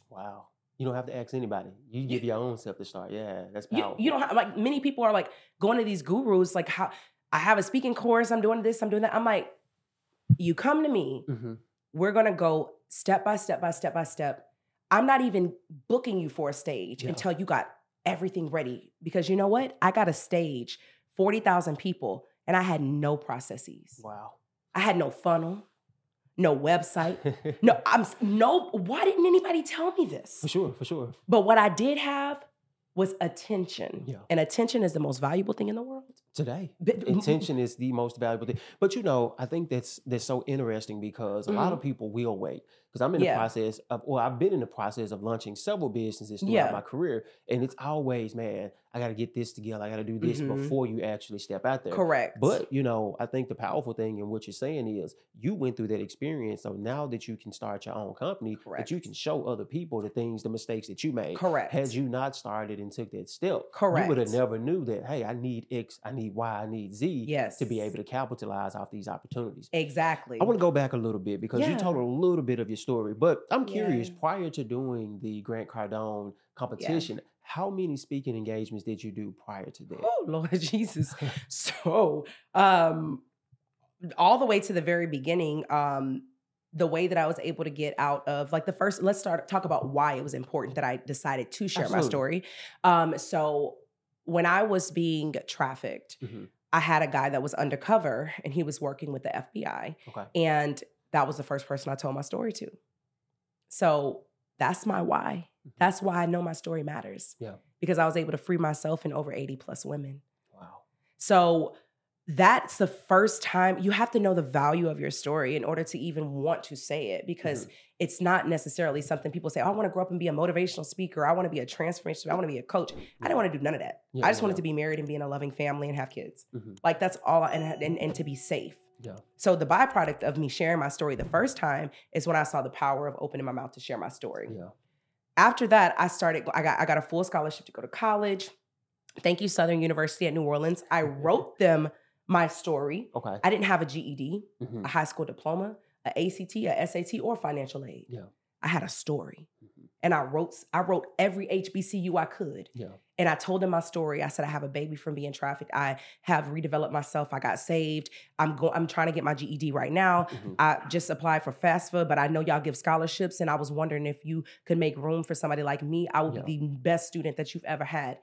[0.09, 0.47] Wow.
[0.81, 1.69] You don't have to ask anybody.
[1.91, 3.11] You give your own self to start.
[3.11, 4.03] Yeah, that's You, powerful.
[4.03, 6.89] you don't have like many people are like going to these gurus, like how
[7.31, 9.13] I have a speaking course, I'm doing this, I'm doing that.
[9.13, 9.47] I'm like,
[10.39, 11.57] You come to me, Mhm.
[11.93, 14.47] we're gonna go step by step by step by step.
[14.89, 15.53] I'm not even
[15.87, 17.09] booking you for a stage Yeah.
[17.09, 17.69] until you got
[18.05, 18.91] everything ready.
[19.03, 19.77] Because you know what?
[19.83, 20.79] I got a stage,
[21.15, 24.01] 40,000 people, and I had no processes.
[24.03, 24.35] Wow.
[24.73, 25.67] I had no funnel,
[26.37, 27.17] no website.
[27.61, 30.39] No, I'm no, why didn't anybody tell me this?
[30.41, 31.13] for sure, for sure.
[31.27, 32.45] But what I did have
[32.93, 34.03] was attention.
[34.05, 34.17] Yeah.
[34.29, 36.03] And attention is the most valuable thing in the world.
[36.33, 38.59] Today, But- intention is the most valuable thing.
[38.79, 41.89] But you know, I think that's that's so interesting because a lot of mm-hmm.
[41.89, 42.63] people will wait.
[42.91, 45.87] Because I'm in the process of, well, I've been in the process of launching several
[45.89, 46.71] businesses throughout Yeah.
[46.71, 49.85] my career, and it's always, man, I got to get this together.
[49.85, 50.53] I got to do this Mhm.
[50.53, 51.93] before you actually step out there.
[51.93, 52.41] Correct.
[52.41, 55.77] But you know, I think the powerful thing in what you're saying is you went
[55.77, 56.63] through that experience.
[56.63, 58.89] So now that you can start your own company, Correct.
[58.89, 61.37] that you can show other people the things, the mistakes that you made.
[61.37, 61.71] correct.
[61.71, 65.05] Had you not started and took that step, correct, you would have never knew that.
[65.05, 67.57] Hey, I need X, I need Y, I need Z yes.
[67.59, 69.69] to be able to capitalize off these opportunities.
[69.71, 70.37] Exactly.
[70.41, 72.69] I want to go back a little bit because you told a little bit of
[72.69, 74.09] your story, but I'm curious.
[74.09, 74.15] Yeah.
[74.19, 79.69] Prior to doing the Grant Cardone competition, how many speaking engagements did you do prior
[79.69, 79.99] to that?
[80.03, 81.13] Oh Lord Jesus.
[81.47, 83.21] so um
[84.17, 86.23] all the way to the very beginning, um,
[86.73, 89.47] the way that I was able to get out of like the first, let's start
[89.47, 92.43] talk about why it was important that I decided to share my story.
[92.83, 93.75] Um, so
[94.23, 96.47] when I was being trafficked, Mhm.
[96.73, 99.95] I had a guy that was undercover and he was working with the FBI.
[100.07, 100.25] Okay.
[100.35, 102.71] And that was the first person I told my story to.
[103.69, 104.25] So
[104.59, 105.49] that's my why.
[105.67, 105.71] Mhm.
[105.79, 107.35] That's why I know my story matters.
[107.39, 107.55] Yeah.
[107.79, 110.21] Because I was able to free myself and over 80 plus women.
[110.53, 110.83] Wow.
[111.17, 111.75] So
[112.27, 115.83] that's the first time you have to know the value of your story in order
[115.83, 117.73] to even want to say it because Mm-hmm.
[117.99, 120.31] it's not necessarily something people say, oh, I want to grow up and be a
[120.31, 121.25] motivational speaker.
[121.25, 122.29] I want to be a transformation.
[122.31, 122.93] I want to be a coach.
[123.21, 124.03] I didn't want to do none of that.
[124.13, 124.57] Yeah, I just yeah, wanted yeah.
[124.57, 126.45] to be married and be in a loving family and have kids.
[126.55, 126.77] Mhm.
[126.83, 128.75] Like that's all, and, and, and to be safe.
[129.01, 129.15] Yeah.
[129.37, 132.61] So the byproduct of me sharing my story the first time is when I saw
[132.61, 134.47] the power of opening my mouth to share my story.
[134.55, 134.69] Yeah.
[135.37, 136.47] After that, I started.
[136.53, 138.49] I got I got a full scholarship to go to college.
[139.21, 140.83] Thank you, Southern University at New Orleans.
[140.91, 141.89] I wrote them
[142.27, 143.09] my story.
[143.15, 143.37] Okay.
[143.43, 144.85] I didn't have a GED, Mhm.
[144.85, 148.05] a high school diploma, a ACT, a SAT, or financial aid.
[148.09, 148.25] Yeah.
[148.61, 149.87] I had a story, Mhm.
[150.03, 152.69] and I wrote I wrote every HBCU I could.
[152.73, 152.89] Yeah.
[153.21, 154.23] And I told them my story.
[154.23, 155.69] I said I have a baby from being trafficked.
[155.75, 157.33] I have redeveloped myself.
[157.35, 158.09] I got saved.
[158.39, 158.73] I'm going.
[158.73, 160.23] I'm trying to get my GED right now.
[160.23, 160.55] Mhm.
[160.57, 164.07] I just applied for FAFSA, but I know y'all give scholarships, and I was wondering
[164.07, 166.07] if you could make room for somebody like me.
[166.11, 166.41] I would Yeah.
[166.41, 168.17] be the best student that you've ever had.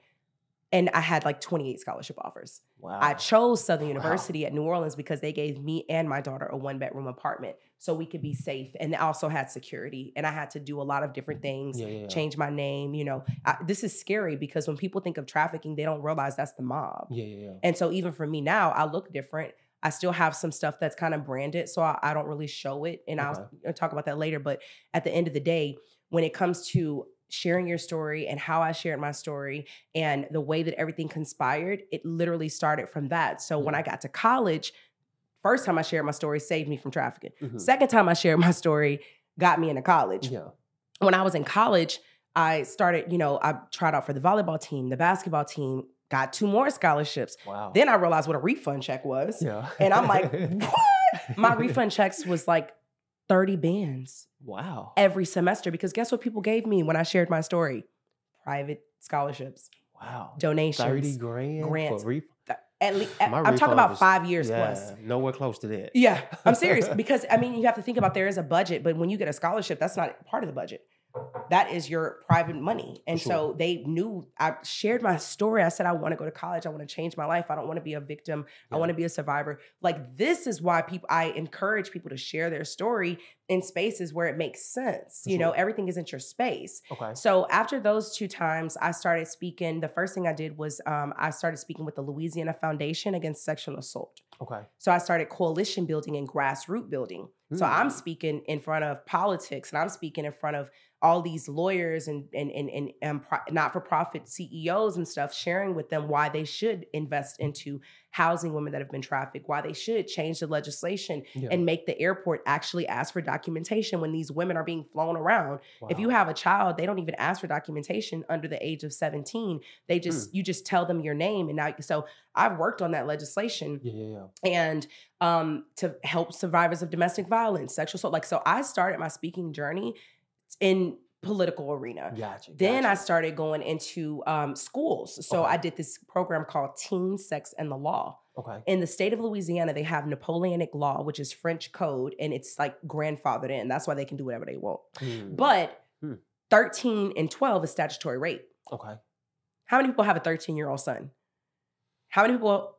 [0.71, 2.61] And I had like 28 scholarship offers.
[2.77, 2.99] Wow.
[3.01, 3.93] I chose Southern Wow.
[3.95, 7.55] University at New Orleans because they gave me and my daughter a one bedroom apartment
[7.79, 8.75] so we could be safe.
[8.79, 10.11] And they also had security.
[10.15, 12.07] And I had to do a lot of different things yeah, yeah, yeah.
[12.07, 12.93] change my name.
[12.93, 16.35] You know, I, this is scary because when people think of trafficking, they don't realize
[16.35, 17.07] that's the mob.
[17.09, 17.53] Yeah, yeah, yeah.
[17.63, 19.53] And so even for me now, I look different.
[19.81, 22.83] I still have some stuff that's kind of branded, so I, I don't really show
[22.83, 23.01] it.
[23.07, 24.37] And I'll I'll talk about that later.
[24.37, 24.61] But
[24.93, 25.77] at the end of the day,
[26.09, 30.41] when it comes to sharing your story and how I shared my story and the
[30.41, 33.41] way that everything conspired, it literally started from that.
[33.41, 34.73] So when I got to college,
[35.41, 37.31] first time I shared my story saved me from trafficking.
[37.41, 37.59] Mhm.
[37.61, 38.99] Second time I shared my story
[39.39, 40.49] got me into college Yeah.
[40.99, 41.99] when I was in college,
[42.35, 46.33] I started, you know, I tried out for the volleyball team, the basketball team, got
[46.33, 47.37] two more scholarships.
[47.45, 47.71] Wow.
[47.73, 49.41] Then I realized what a refund check was.
[49.41, 49.69] yeah.
[49.79, 51.37] And I'm like, what?
[51.37, 52.71] My refund checks was like
[53.29, 54.93] 30 bands wow.
[54.97, 57.83] every semester because guess what people gave me when I shared my story?
[58.43, 60.33] Private scholarships, Wow.
[60.39, 60.87] donations.
[60.87, 62.03] 30 grand grants.
[62.03, 62.23] ref-
[62.81, 64.93] At least, I'm talking about was- five years yeah, plus.
[65.01, 65.91] nowhere close to that.
[65.93, 68.83] Yeah, I'm serious because I mean, you have to think about there is a budget,
[68.83, 70.85] but when you get a scholarship, that's not part of the budget.
[71.49, 73.01] That is your private money.
[73.07, 73.31] And sure.
[73.31, 75.63] so they knew I shared my story.
[75.63, 76.65] I said, I want to go to college.
[76.67, 77.49] I want to change my life.
[77.49, 78.45] I don't want to be a victim.
[78.71, 79.59] I want to be a survivor.
[79.81, 83.17] Like, this is why people, I encourage people to share their story
[83.47, 85.23] in spaces where it makes sense.
[85.25, 86.83] You know, everything isn't your space.
[86.91, 87.11] Okay.
[87.15, 89.79] So after those two times, I started speaking.
[89.79, 93.43] The first thing I did was um, I started speaking with the Louisiana Foundation Against
[93.43, 94.21] Sexual Assault.
[94.39, 94.61] Okay.
[94.77, 97.29] So I started coalition building and grassroots building.
[97.55, 97.91] So I'm Mm.
[97.91, 100.69] speaking in front of politics and I'm speaking in front of
[101.01, 105.89] all these lawyers and and and, and, and pro- not-for-profit CEOs and stuff, sharing with
[105.89, 107.79] them why they should invest into
[108.11, 111.49] housing women that have been trafficked, why they should change the legislation Yeah.
[111.51, 115.59] and make the airport actually ask for documentation when these women are being flown around.
[115.89, 118.93] If you have a child, they don't even ask for documentation under the age of
[118.93, 119.59] 17.
[119.87, 123.05] They just you just tell them your name and now so I've worked on that
[123.07, 124.51] legislation Yeah, yeah, yeah.
[124.67, 124.87] and
[125.21, 128.13] um, to help survivors of domestic violence, sexual assault.
[128.13, 129.93] Like, so I started my speaking journey
[130.59, 132.13] in political arena.
[132.17, 132.51] Gotcha.
[132.55, 135.25] Then I started going into um, schools.
[135.27, 135.51] So Okay.
[135.53, 138.19] I did this program called Teen Sex and the Law.
[138.37, 138.63] Okay.
[138.67, 142.57] In the state of Louisiana, they have Napoleonic law, which is French code, and it's
[142.57, 143.67] like grandfathered in.
[143.67, 144.79] That's why they can do whatever they want.
[144.99, 146.13] Hmm, But Hmm.
[146.49, 148.47] 13 and 12 is statutory rape.
[148.71, 148.93] Okay.
[149.65, 151.11] How many people have a 13 year old son?
[152.07, 152.75] How many people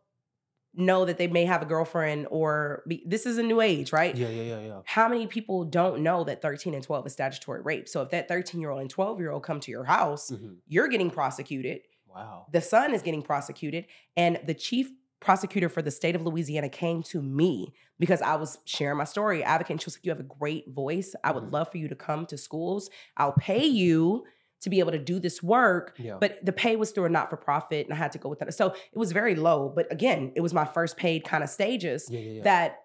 [0.74, 4.16] know that they may have a girlfriend or be, this is a new age, right?
[4.16, 4.80] Yeah, yeah, yeah, yeah.
[4.84, 7.88] How many people don't know that 13 and 12 is statutory rape?
[7.88, 10.60] So if that 13 year old and 12 year old come to your house, Mhm.
[10.66, 11.82] you're getting prosecuted.
[12.06, 12.46] Wow.
[12.52, 13.86] The son is getting prosecuted.
[14.16, 18.58] And the chief prosecutor for the state of Louisiana came to me because I was
[18.64, 19.78] sharing my story, advocating.
[19.78, 21.14] She was like, You have a great voice.
[21.22, 21.52] I would Mhm.
[21.52, 22.90] love for you to come to schools.
[23.16, 24.24] I'll pay you
[24.60, 25.94] to be able to do this work.
[25.98, 26.18] Yeah.
[26.20, 28.38] But the pay was through a not for profit, and I had to go with
[28.40, 28.52] that.
[28.54, 29.72] So it was very low.
[29.74, 32.84] But again, it was my first paid kind of stages yeah, yeah, that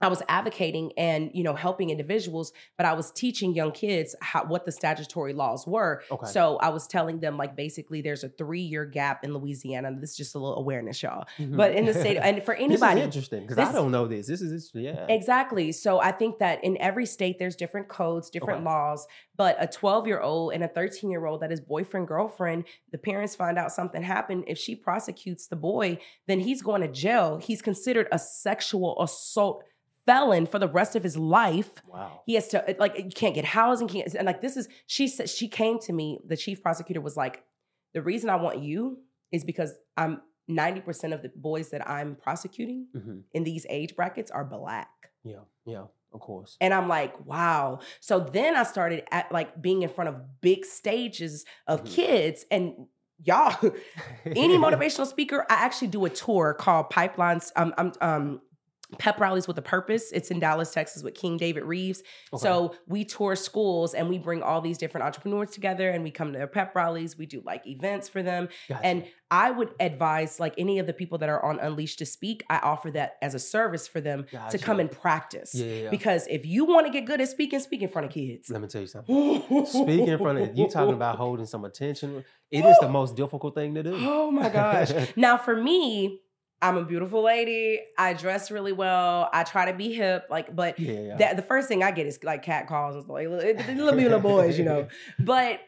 [0.00, 4.44] I was advocating and you know helping individuals, but I was teaching young kids how
[4.44, 6.02] what the statutory laws were.
[6.10, 6.26] Okay.
[6.26, 9.94] So I was telling them like basically there's a three year gap in Louisiana.
[9.98, 11.26] This is just a little awareness, y'all.
[11.38, 11.56] Mhm.
[11.56, 14.26] But in the state, and for this anybody, is interesting because I don't know this.
[14.26, 15.06] This is yeah.
[15.08, 15.72] Exactly.
[15.72, 18.64] So I think that in every state there's different codes, different Okay.
[18.70, 22.64] laws, but a 12 year old and a 13 year old that is boyfriend, girlfriend,
[22.92, 24.44] the parents find out something happened.
[24.48, 27.38] If she prosecutes the boy, then he's going to jail.
[27.38, 29.64] He's considered a sexual assault
[30.06, 31.70] felon for the rest of his life.
[31.86, 32.22] Wow.
[32.26, 35.28] He has to like you can't get housing, can't and like this is she said
[35.30, 37.42] she came to me, the chief prosecutor was like,
[37.92, 38.98] the reason I want you
[39.32, 44.30] is because I'm 90% of the boys that I'm prosecuting hmm in these age brackets
[44.30, 44.88] are black.
[45.24, 45.40] Yeah.
[45.64, 45.84] Yeah.
[46.12, 46.56] Of course.
[46.60, 47.80] And I'm like, wow.
[48.00, 51.90] So then I started at like being in front of big stages of Mhm.
[51.90, 52.86] kids and
[53.22, 53.56] y'all,
[54.26, 57.50] any motivational speaker, I actually do a tour called Pipelines.
[57.56, 58.40] Um, um, um,
[58.98, 60.10] Pep Rallies with a Purpose.
[60.12, 62.02] It's in Dallas, Texas with King David Reeves.
[62.32, 62.42] Okay.
[62.42, 66.32] So we tour schools and we bring all these different entrepreneurs together and we come
[66.32, 67.16] to their pep rallies.
[67.18, 68.48] We do like events for them.
[68.68, 68.84] Gotcha.
[68.84, 72.44] And I would advise like any of the people that are on Unleashed to speak,
[72.48, 75.54] I offer that as a service for them to come and practice.
[75.54, 75.90] yeah, yeah, yeah.
[75.90, 78.48] Because if you want to get good at speaking, speak in front of kids.
[78.50, 79.66] Let me tell you something.
[79.66, 82.24] Speaking in front of you, talking about holding some attention.
[82.50, 83.96] It is the most difficult thing to do.
[83.98, 84.92] Oh my gosh.
[85.16, 86.20] now for me,
[86.64, 87.80] I'm a beautiful lady.
[87.98, 89.28] I dress really well.
[89.32, 91.16] I try to be hip, like, but yeah, yeah.
[91.16, 94.20] that, the first thing I get is like cat calls and like little, little little
[94.20, 94.88] boys, you know.
[95.18, 95.60] But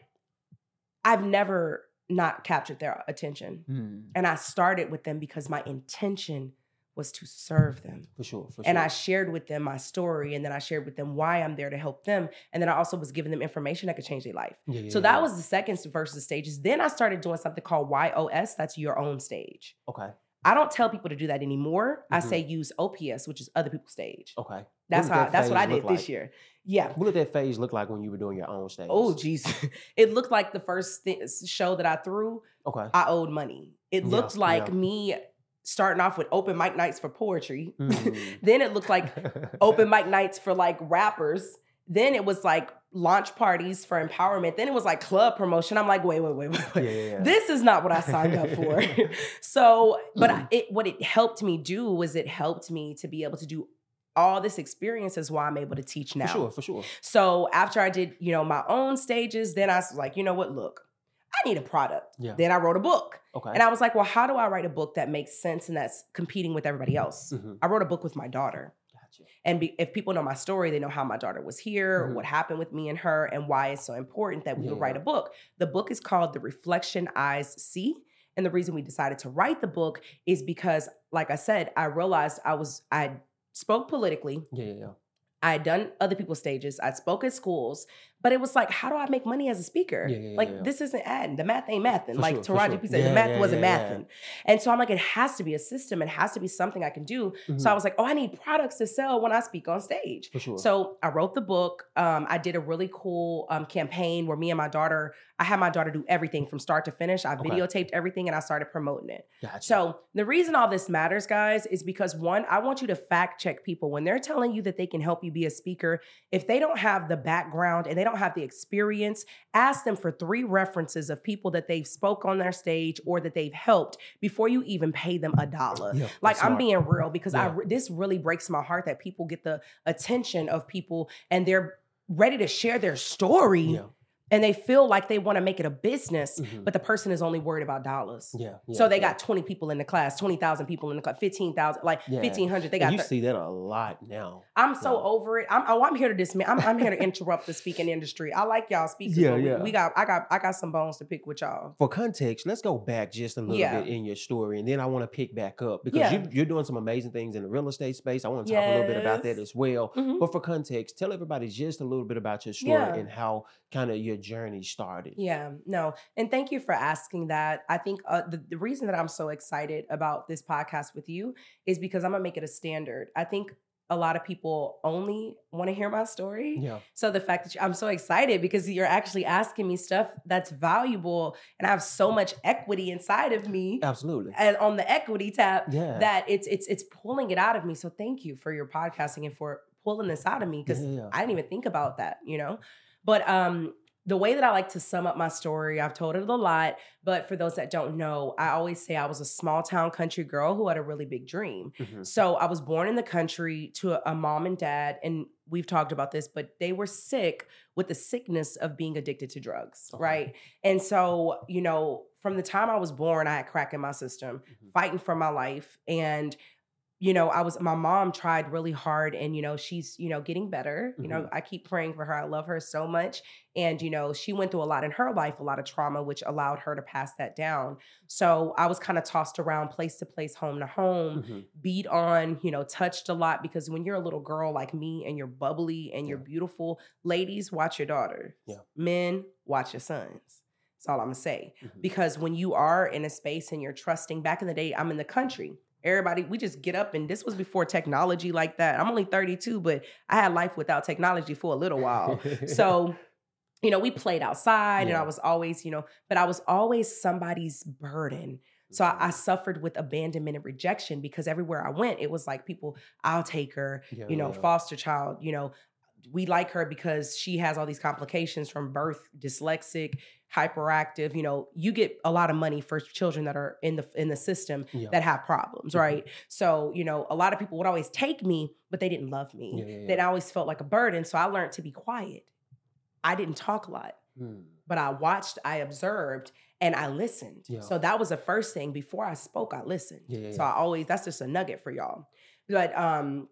[1.05, 6.53] I've never not captured their attention, Hmm, and I started with them because my intention
[6.95, 8.07] was to serve them.
[8.15, 8.47] for sure.
[8.49, 8.63] For sure.
[8.65, 11.55] And I shared with them my story, and then I shared with them why I'm
[11.55, 12.27] there to help them.
[12.51, 14.55] And then I also was giving them information that could change their life.
[14.65, 15.03] Yeah, yeah, So yeah.
[15.03, 16.59] that was the second versus stages.
[16.61, 19.75] Then I started doing something called YOS, that's your own stage.
[19.87, 20.07] okay.
[20.45, 22.05] I don't tell people to do that anymore.
[22.11, 22.23] I Mhm.
[22.29, 24.33] say use OPS, which is other people's stage.
[24.37, 24.63] Okay.
[24.89, 26.31] That's how that that's what I did look this year.
[26.63, 26.93] Yeah.
[26.95, 28.87] What did that phase look like when you were doing your own stage?
[28.89, 29.43] Oh geez.
[29.97, 32.87] it looked like the first thi- show that I threw, Okay.
[32.93, 33.73] I owed money.
[33.91, 34.73] It Yeah, looked like yeah.
[34.73, 35.15] me
[35.63, 37.73] starting off with open mic nights for poetry.
[37.79, 38.39] Mm.
[38.41, 39.11] then it looked like
[39.61, 41.57] open mic nights for like rappers.
[41.87, 44.55] Then it was like launch parties for empowerment.
[44.57, 45.77] Then it was like club promotion.
[45.77, 46.83] I'm like, wait, wait, wait, wait, wait.
[46.85, 47.19] yeah, yeah.
[47.21, 48.83] This is not what I signed up for.
[49.41, 53.23] so, but I, it what it helped me do was it helped me to be
[53.23, 53.67] able to do
[54.15, 56.25] all this experience is why I'm able to teach now.
[56.25, 56.83] For sure, for sure.
[57.01, 60.33] So after I did, you know, my own stages, then I was like, you know
[60.33, 60.55] what?
[60.55, 60.81] Look,
[61.31, 62.15] I need a product.
[62.17, 62.33] Yeah.
[62.35, 63.19] Then I wrote a book.
[63.35, 63.51] Okay.
[63.53, 65.77] And I was like, well, how do I write a book that makes sense and
[65.77, 67.31] that's competing with everybody else?
[67.31, 67.59] Mhm.
[67.61, 68.73] I wrote a book with my daughter.
[69.07, 69.23] Gotcha.
[69.45, 72.15] And be, if people know my story, they know how my daughter was here, Mhm.
[72.15, 74.97] what happened with me and her, and why it's so important that we would write
[74.97, 75.33] a book.
[75.57, 78.03] The book is called The Reflection Eyes See.
[78.35, 81.85] And the reason we decided to write the book is because, like I said, I
[81.85, 83.21] realized I was, I
[83.53, 84.45] spoke politically.
[84.51, 84.89] Yeah, yeah, yeah.
[85.41, 86.79] I had done other people's stages.
[86.79, 87.87] I spoke at schools,
[88.21, 90.07] but it was like, how do I make money as a speaker?
[90.09, 90.61] Yeah, yeah, like yeah.
[90.63, 91.35] this isn't adding.
[91.35, 92.15] The math ain't mathing.
[92.15, 92.81] For like sure, Taraji.
[92.81, 94.05] P said, the math wasn't mathing.
[94.45, 96.01] And so I'm like, it has to be a system.
[96.01, 97.33] It has to be something I can do.
[97.45, 97.65] So Mhm.
[97.67, 100.29] I was like, oh, I need products to sell when I speak on stage.
[100.37, 100.57] Sure.
[100.57, 101.85] So I wrote the book.
[101.95, 105.59] Um, I did a really cool um, campaign where me and my daughter, I had
[105.59, 107.23] my daughter do everything from start to finish.
[107.25, 107.49] I Okay.
[107.49, 109.27] videotaped everything and I started promoting it.
[109.43, 109.61] gotcha.
[109.61, 113.39] So the reason all this matters, guys, is because one, I want you to fact
[113.39, 116.01] check people when they're telling you that they can help you be a speaker.
[116.31, 120.11] If they don't have the background and they don't have the experience, ask them for
[120.11, 124.47] three references of people that they've spoke on their stage or that they've helped before
[124.47, 125.91] you even pay them a dollar.
[125.93, 127.53] Yeah, Like I'm being real because I Yeah.
[127.57, 131.75] re- this really breaks my heart that people get the attention of people and they're
[132.09, 133.81] ready to share their story Yeah.
[134.31, 136.63] And they feel like they want to make it a business, Mhm.
[136.63, 138.35] but the person is only worried about dollars.
[138.37, 139.09] yeah, yeah, so they yeah.
[139.09, 142.19] got 20 people in the class, 20,000 people in the class, 15,000, like Yeah.
[142.21, 142.71] 1,500.
[142.71, 144.43] They And got you thir- see that a lot now.
[144.55, 145.03] I'm so Yeah.
[145.03, 145.47] over it.
[145.49, 146.47] I'm, oh, I'm here to dismiss.
[146.47, 148.33] I'm, I'm here to interrupt the speaking industry.
[148.33, 149.17] I like y'all speakers.
[149.17, 149.63] Yeah, but we, yeah.
[149.63, 151.75] we got, I got, I got some bones to pick with y'all.
[151.77, 153.79] For context, let's go back just a little Yeah.
[153.81, 156.11] bit in your story, and then I want to pick back up because Yeah.
[156.23, 158.25] you, you're doing some amazing things in the real estate space.
[158.25, 159.91] I want to talk a little bit about that as well.
[159.95, 160.19] Mhm.
[160.19, 162.95] But for context, tell everybody just a little bit about your story Yeah.
[162.95, 165.15] and how kind of your journey started.
[165.17, 165.93] Yeah, no.
[166.15, 167.63] And thank you for asking that.
[167.69, 171.35] I think uh, the, the reason that I'm so excited about this podcast with you
[171.65, 173.09] is because I'm going to make it a standard.
[173.15, 173.51] I think
[173.89, 176.57] a lot of people only want to hear my story.
[176.59, 176.79] Yeah.
[176.93, 180.49] So the fact that you, I'm so excited because you're actually asking me stuff that's
[180.51, 184.33] valuable and I have so much equity inside of me Absolutely.
[184.37, 185.99] and on the Equity Tap Yeah.
[185.99, 187.75] that it's it's it's pulling it out of me.
[187.75, 191.07] So thank you for your podcasting and for pulling this out of me because yeah.
[191.13, 192.59] I didn't even think about that, you know.
[193.07, 196.29] But um the way that I like to sum up my story, I've told it
[196.29, 199.63] a lot, but for those that don't know, I always say I was a small
[199.63, 201.73] town country girl who had a really big dream.
[201.79, 202.05] Mhm.
[202.05, 205.67] So I was born in the country to a, a mom and dad, and we've
[205.67, 209.93] talked about this, but they were sick with the sickness of being addicted to drugs,
[209.93, 209.99] Okay.
[209.99, 210.35] right?
[210.63, 213.91] And so, you know, from the time I was born, I had crack in my
[213.91, 214.73] system, Mhm.
[214.73, 215.77] fighting for my life.
[215.87, 216.35] And,
[216.99, 220.19] you know, I was, my mom tried really hard and, you know, she's, you know,
[220.21, 220.95] getting better.
[220.97, 222.13] You know, I keep praying for her.
[222.13, 223.21] I love her so much.
[223.55, 226.01] And, you know, she went through a lot in her life, a lot of trauma,
[226.01, 227.77] which allowed her to pass that down.
[228.07, 231.47] So I was kind of tossed around place to place, home to home Mhm.
[231.61, 235.05] beat on, you know, touched a lot because when you're a little girl like me
[235.07, 236.23] and you're bubbly and you're Yeah.
[236.23, 238.33] beautiful, ladies, watch your daughters.
[238.45, 238.61] Yeah.
[238.75, 240.41] Men, watch your sons.
[240.77, 241.53] That's all I'm gonna say.
[241.61, 241.81] Mhm.
[241.81, 244.91] Because when you are in a space and you're trusting, back in the day, I'm
[244.91, 245.57] in the country.
[245.83, 248.79] Everybody, we just get up and this was before technology like that.
[248.79, 252.19] I'm only 32, but I had life without technology for a little while.
[252.47, 252.95] So,
[253.61, 257.01] you know, we played outside and I was always, you know, but I was always
[257.01, 258.39] somebody's burden.
[258.71, 259.11] So I, I mm-hmm.
[259.11, 263.55] suffered with abandonment and rejection because everywhere I went, it was like people, I'll take
[263.55, 264.41] her, Yeah, you know, yeah.
[264.41, 265.53] foster child, you know,
[266.11, 269.95] we like her because she has all these complications from birth, dyslexic,
[270.35, 271.15] hyperactive.
[271.15, 274.09] You know, you get a lot of money for children that are in the in
[274.09, 274.89] the system Yeah.
[274.91, 275.79] that have problems, Mhm.
[275.79, 276.07] right?
[276.27, 279.33] So, you know, a lot of people would always take me, but they didn't love
[279.33, 279.53] me.
[279.57, 279.99] Yeah, yeah, Then.
[279.99, 281.03] I always felt like a burden.
[281.05, 282.25] So I learned to be quiet.
[283.03, 284.43] I didn't talk a lot Mm.
[284.65, 287.45] but I watched, I observed, and I listened.
[287.61, 288.71] So that was the first thing.
[288.73, 290.33] Before I spoke, I listened.
[290.35, 290.43] So.
[290.43, 292.09] I always that's just a nugget for y'all.
[292.49, 293.29] But um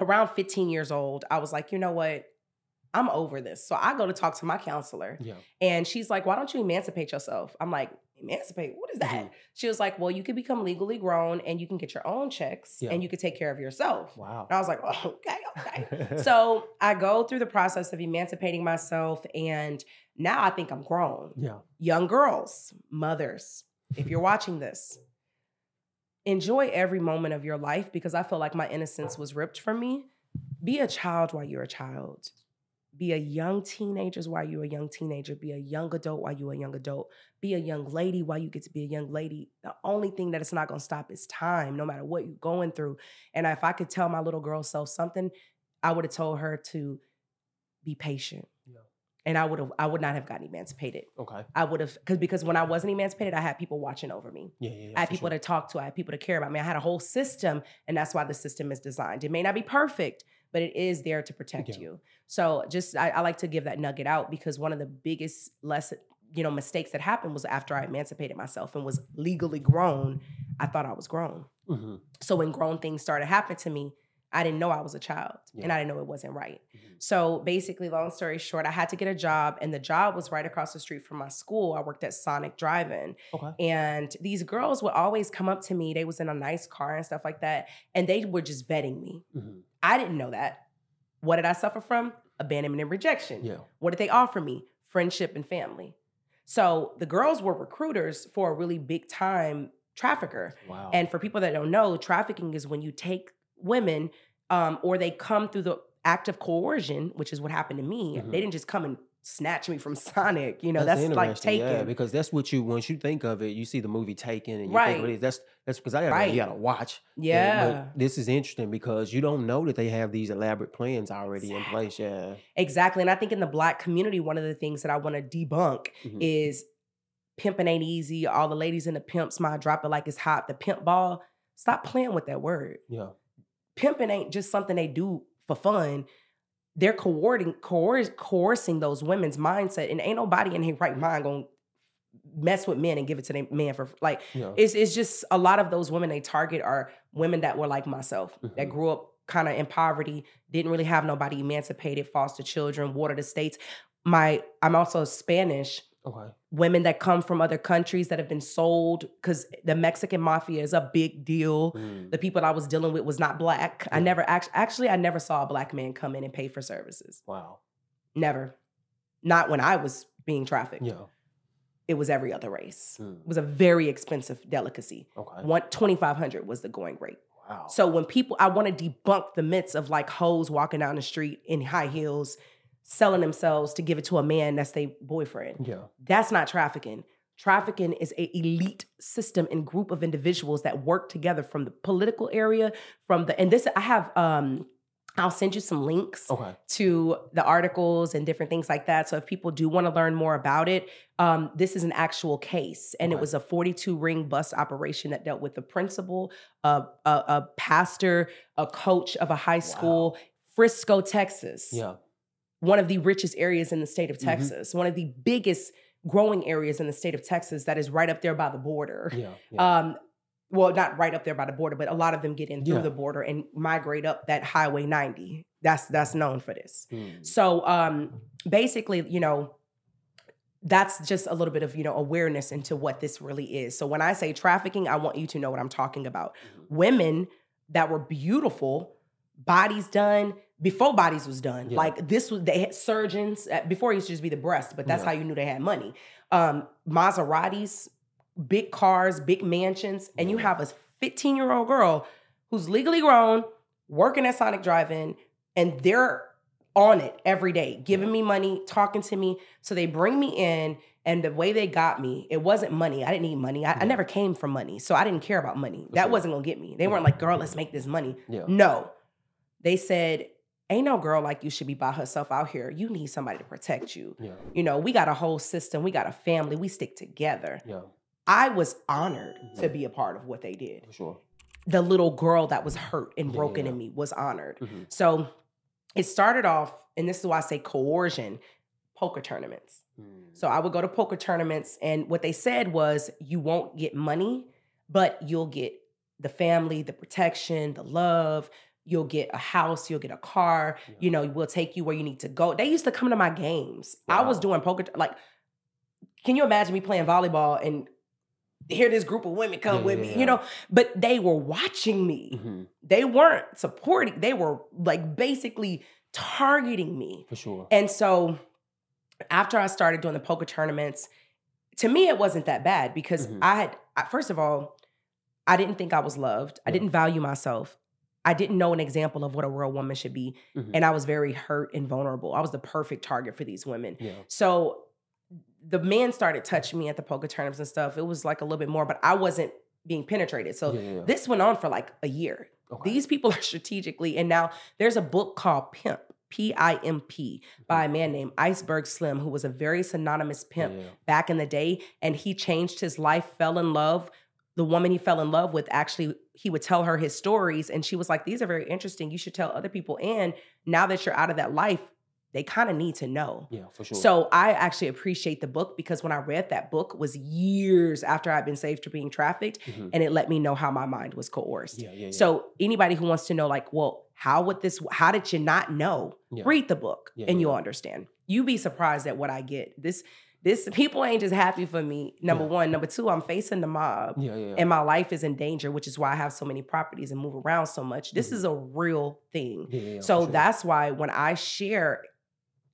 [0.00, 2.26] around 15 years old, I was like, you know what?
[2.96, 3.66] I'm over this.
[3.68, 5.34] So I go to talk to my counselor, Yeah.
[5.60, 7.54] and she's like, why don't you emancipate yourself?
[7.60, 7.90] I'm like,
[8.22, 8.72] emancipate?
[8.76, 9.26] What is that?
[9.26, 9.30] Mhm.
[9.54, 12.30] She was like, well, you could become legally grown and you can get your own
[12.30, 12.90] checks Yeah.
[12.92, 14.16] and you could take care of yourself.
[14.16, 14.46] Wow.
[14.48, 16.16] And I was like, oh, okay, okay.
[16.22, 19.84] so I go through the process of emancipating myself, and
[20.16, 21.32] now I think I'm grown.
[21.36, 21.58] yeah.
[21.78, 23.64] Young girls, mothers,
[23.96, 24.98] if you're watching this,
[26.24, 29.78] enjoy every moment of your life because I feel like my innocence was ripped from
[29.78, 30.06] me.
[30.64, 32.30] Be a child while you're a child.
[32.96, 35.34] Be a young teenager while you're a young teenager.
[35.34, 37.10] Be a young adult while you're a young adult.
[37.42, 39.50] Be a young lady while you get to be a young lady.
[39.62, 42.36] The only thing that it's not going to stop is time, no matter what you're
[42.40, 42.96] going through.
[43.34, 45.30] And if I could tell my little girl self something,
[45.82, 47.00] I would have told her to
[47.84, 48.48] be patient.
[48.66, 48.78] Yeah.
[49.24, 51.04] And I would have, I would not have gotten emancipated.
[51.18, 51.42] Okay.
[51.54, 54.52] I would have, because because when I wasn't emancipated, I had people watching over me.
[54.60, 54.92] Yeah, yeah, yeah.
[54.96, 55.38] I had people sure.
[55.38, 55.80] to talk to.
[55.80, 56.60] I had people to care about me.
[56.60, 59.24] I had a whole system, and that's why the system is designed.
[59.24, 60.22] It may not be perfect,
[60.56, 61.78] but it is there to protect Yeah.
[61.80, 62.00] you.
[62.28, 65.50] So just I, I like to give that nugget out because one of the biggest
[65.62, 65.98] lesson,
[66.32, 70.22] you know, mistakes that happened was after I emancipated myself and was legally grown.
[70.58, 71.44] I thought I was grown.
[71.68, 72.00] Mhm.
[72.22, 73.92] So when grown things started happening to me,
[74.32, 76.60] I didn't know I was a child and I didn't know it wasn't right.
[76.74, 76.80] Mhm.
[77.02, 80.32] So basically, long story short, I had to get a job, and the job was
[80.32, 81.74] right across the street from my school.
[81.74, 83.52] I worked at Sonic Drive-In, Okay.
[83.68, 85.94] and these girls would always come up to me.
[85.94, 89.00] They was in a nice car and stuff like that, and they were just vetting
[89.00, 89.22] me.
[89.34, 89.60] Mhm.
[89.82, 90.66] I didn't know that.
[91.20, 92.12] What did I suffer from?
[92.38, 93.44] Abandonment and rejection.
[93.44, 93.58] Yeah.
[93.78, 94.66] What did they offer me?
[94.84, 95.94] Friendship and family.
[96.44, 100.54] So the girls were recruiters for a really big time trafficker.
[100.68, 100.90] Wow.
[100.92, 104.10] And for people that don't know, trafficking is when you take women
[104.50, 108.16] um, or they come through the act of coercion, which is what happened to me.
[108.18, 108.30] Mhm.
[108.30, 110.62] They didn't just come and snatch me from Sonic.
[110.62, 111.66] You know, That's that's, like taken.
[111.66, 114.54] Yeah, because that's what you once you think of it, you see the movie Taken,
[114.54, 115.00] and you think Right.
[115.00, 115.20] what it is.
[115.20, 116.30] That's that's because I gotta, Right.
[116.30, 117.02] you gotta watch.
[117.16, 117.70] Yeah.
[117.72, 121.50] but this is interesting because you don't know that they have these elaborate plans already
[121.52, 121.98] in place.
[121.98, 122.34] Yeah.
[122.54, 123.00] Exactly.
[123.02, 125.22] And I think in the black community, one of the things that I want to
[125.22, 126.18] debunk Mhm.
[126.20, 126.64] is
[127.36, 128.28] pimping ain't easy.
[128.28, 130.46] All the ladies in the pimps, smile, drop it like it's hot.
[130.46, 131.22] The pimp ball.
[131.56, 132.78] Stop playing with that word.
[132.88, 133.08] Yeah.
[133.76, 136.06] Pimping ain't just something they do for fun.
[136.78, 141.44] they're coercing, coerc- coercing those women's mindset, and ain't nobody in their right mind gonna
[142.36, 144.20] mess with men and give it to their man for like.
[144.34, 144.52] Yeah.
[144.56, 147.86] It's it's just a lot of those women they target are women that were like
[147.86, 148.70] myself that Mhm.
[148.70, 153.56] grew up kind of in poverty, didn't really have nobody emancipated, foster children, watered estates.
[154.04, 156.30] My I'm also Spanish Okay.
[156.56, 160.72] Women that come from other countries that have been sold because the Mexican mafia is
[160.72, 161.72] a big deal.
[161.72, 162.10] Mm.
[162.10, 163.86] The people I was dealing with was not black.
[163.92, 166.62] I never actually actually I never saw a black man come in and pay for
[166.62, 167.22] services.
[167.26, 167.58] Wow.
[168.14, 168.56] Never.
[169.22, 170.84] Not when I was being trafficked.
[170.84, 170.94] Yeah.
[171.88, 172.98] It was every other race.
[173.00, 173.20] Mm.
[173.20, 175.06] It was a very expensive delicacy.
[175.16, 175.42] Okay.
[175.42, 177.18] One 2500 was the going rate.
[177.48, 177.66] Wow.
[177.68, 181.02] So when people, I want to debunk the myths of like hoes walking down the
[181.02, 182.38] street in high heels,
[182.88, 185.66] selling themselves to give it to a man that's their boyfriend.
[185.66, 185.82] yeah.
[186.04, 187.02] That's not trafficking.
[187.36, 192.30] Trafficking is a elite system and group of individuals that work together from the political
[192.32, 192.72] area,
[193.06, 194.66] from the and this I have um
[195.18, 196.54] I'll send you some links Okay.
[196.68, 199.08] to the articles and different things like that.
[199.08, 202.36] So if people do want to learn more about it, um, this is an actual
[202.36, 206.30] case, and it was a 42 ring bus operation that dealt with the principal,
[206.64, 208.28] a, a, a pastor,
[208.58, 210.18] a coach of a high school,
[210.54, 211.94] Frisco, Texas, Yeah.
[212.66, 214.24] One of the richest areas in the state of Mhm.
[214.24, 215.72] Texas, one of the biggest
[216.06, 219.10] growing areas in the state of Texas that is right up there by the border.
[219.14, 219.30] Yeah.
[219.50, 219.78] yeah.
[219.78, 219.96] Um,
[220.50, 222.64] well, not right up there by the border, but a lot of them get in
[222.64, 222.82] through Yeah.
[222.82, 225.44] the border and migrate up that Highway 90.
[225.62, 226.86] That's that's known for this.
[226.92, 227.26] Mm.
[227.26, 229.56] So um basically, you know,
[230.62, 233.76] that's just a little bit of, you know, awareness into what this really is.
[233.78, 236.34] So when I say trafficking, I want you to know what I'm talking about.
[236.34, 236.70] Mhm.
[236.70, 237.26] Women
[237.70, 238.94] that were beautiful,
[239.36, 241.70] bodies done before bodies was done.
[241.70, 241.76] Yeah.
[241.76, 244.74] Like this was they had surgeons uh, before it used to just be the breast,
[244.76, 245.10] but that's Yeah.
[245.10, 245.94] how you knew they had money.
[246.32, 247.88] Um Maseratis,
[248.48, 250.66] big cars, big mansions, and you have a
[251.00, 252.06] 15 year old girl
[252.50, 253.44] who's legally grown,
[253.88, 255.16] working at Sonic Drive-In,
[255.56, 256.24] and they're
[256.74, 259.38] on it every day, giving me money, talking to me.
[259.62, 263.04] So they bring me in, and the way they got me, it wasn't money.
[263.04, 263.64] I didn't need money.
[263.64, 265.86] I, I never came from money, so I didn't care about money.
[265.92, 266.10] That sure.
[266.12, 266.74] wasn't gonna get me.
[266.76, 266.90] They Yeah.
[266.90, 268.44] weren't like, "Girl, let's make this money." Yeah.
[268.46, 268.90] No,
[269.62, 270.28] they said,
[270.68, 272.70] "Ain't no girl like you should be by herself out here.
[272.70, 274.32] You need somebody to protect you." Yeah.
[274.52, 275.82] You know, we got a whole system.
[275.82, 276.56] We got a family.
[276.56, 277.60] We stick together.
[277.64, 277.80] Yeah.
[278.26, 279.72] I was honored to Mhm.
[279.72, 280.86] be a part of what they did.
[280.86, 281.18] For sure.
[281.66, 283.72] The little girl that was hurt and Yeah, broken yeah.
[283.72, 284.58] in me was honored.
[284.60, 284.86] Mhm.
[284.92, 285.28] So
[285.94, 288.38] it started off, and this is why I say coercion,
[288.96, 289.82] poker tournaments.
[290.00, 290.36] Mm.
[290.36, 293.94] So I would go to poker tournaments, and what they said was, you won't get
[293.94, 294.46] money,
[294.88, 295.72] but you'll get
[296.18, 298.48] the family, the protection, the love.
[298.88, 300.78] You'll get a house, you'll get a car.
[300.88, 300.94] Yeah.
[301.00, 302.54] You know, we'll take you where you need to go.
[302.54, 303.96] They used to come to my games.
[304.08, 304.84] I was doing poker.
[304.94, 305.12] Like,
[306.24, 307.88] can you imagine me playing volleyball and
[308.68, 310.10] hear this group of women come Yeah, with me?
[310.12, 310.18] yeah.
[310.18, 312.40] You know, but they were watching me.
[312.42, 312.66] Mhm.
[312.82, 314.20] They weren't supporting.
[314.20, 317.26] They were like basically targeting me.
[317.28, 317.66] For sure.
[317.70, 318.38] And so
[319.30, 321.08] after I started doing the poker tournaments,
[321.78, 323.38] to me it wasn't that bad because Mhm.
[323.42, 323.76] I had
[324.10, 324.76] first of all,
[325.46, 326.60] I didn't think I was loved.
[326.66, 327.78] I didn't value myself.
[328.26, 330.72] I didn't know an example of what a real woman should be, Mhm.
[330.74, 332.34] and I was very hurt and vulnerable.
[332.34, 333.96] I was the perfect target for these women.
[334.00, 334.12] yeah.
[334.26, 334.82] So
[335.68, 337.96] the men started touching me at the poker tournaments and stuff.
[337.96, 339.52] It was like a little bit more, but I wasn't
[339.86, 340.54] being penetrated.
[340.56, 342.48] So yeah, yeah, this went on for like a year.
[342.70, 342.90] Okay.
[342.90, 347.42] These people are strategically, and now there's a book called Pimp, P I M P,
[347.68, 350.52] by a man named Iceberg Slim, who was a very synonymous Mm-hmm.
[350.60, 351.80] Pimp back in the day.
[352.02, 354.10] And he changed his life, fell in love.
[354.56, 357.68] The woman he fell in love with, actually, he would tell her his stories.
[357.70, 359.10] And she was like, These are very interesting.
[359.10, 359.98] You should tell other people.
[360.02, 360.34] And
[360.64, 361.80] now that you're out of that life,
[362.32, 363.48] they kind of need to know.
[363.50, 363.96] Yeah, for sure.
[363.96, 368.30] So I actually appreciate the book because when I read that book was years after
[368.30, 369.90] I'd been saved from being trafficked, Mhm.
[369.92, 371.80] and it let me know how my mind was coerced.
[371.80, 372.10] yeah, yeah, yeah.
[372.10, 374.80] So anybody who wants to know, like, well, how would this?
[374.90, 376.16] How did you not know?
[376.30, 376.42] yeah.
[376.46, 378.06] Read the book, Yeah, and you'll understand.
[378.26, 379.80] You be surprised at what I get.
[379.80, 380.02] This,
[380.46, 382.14] this people ain't just happy for me.
[382.22, 382.50] Number Yeah.
[382.50, 385.72] one, number two, I'm facing the mob, Yeah, yeah, and my life is in danger,
[385.72, 388.12] which is why I have so many properties and move around so much.
[388.12, 388.32] This Mhm.
[388.34, 390.00] is a real thing.
[390.02, 390.30] so sure.
[390.30, 392.02] that's why when I share,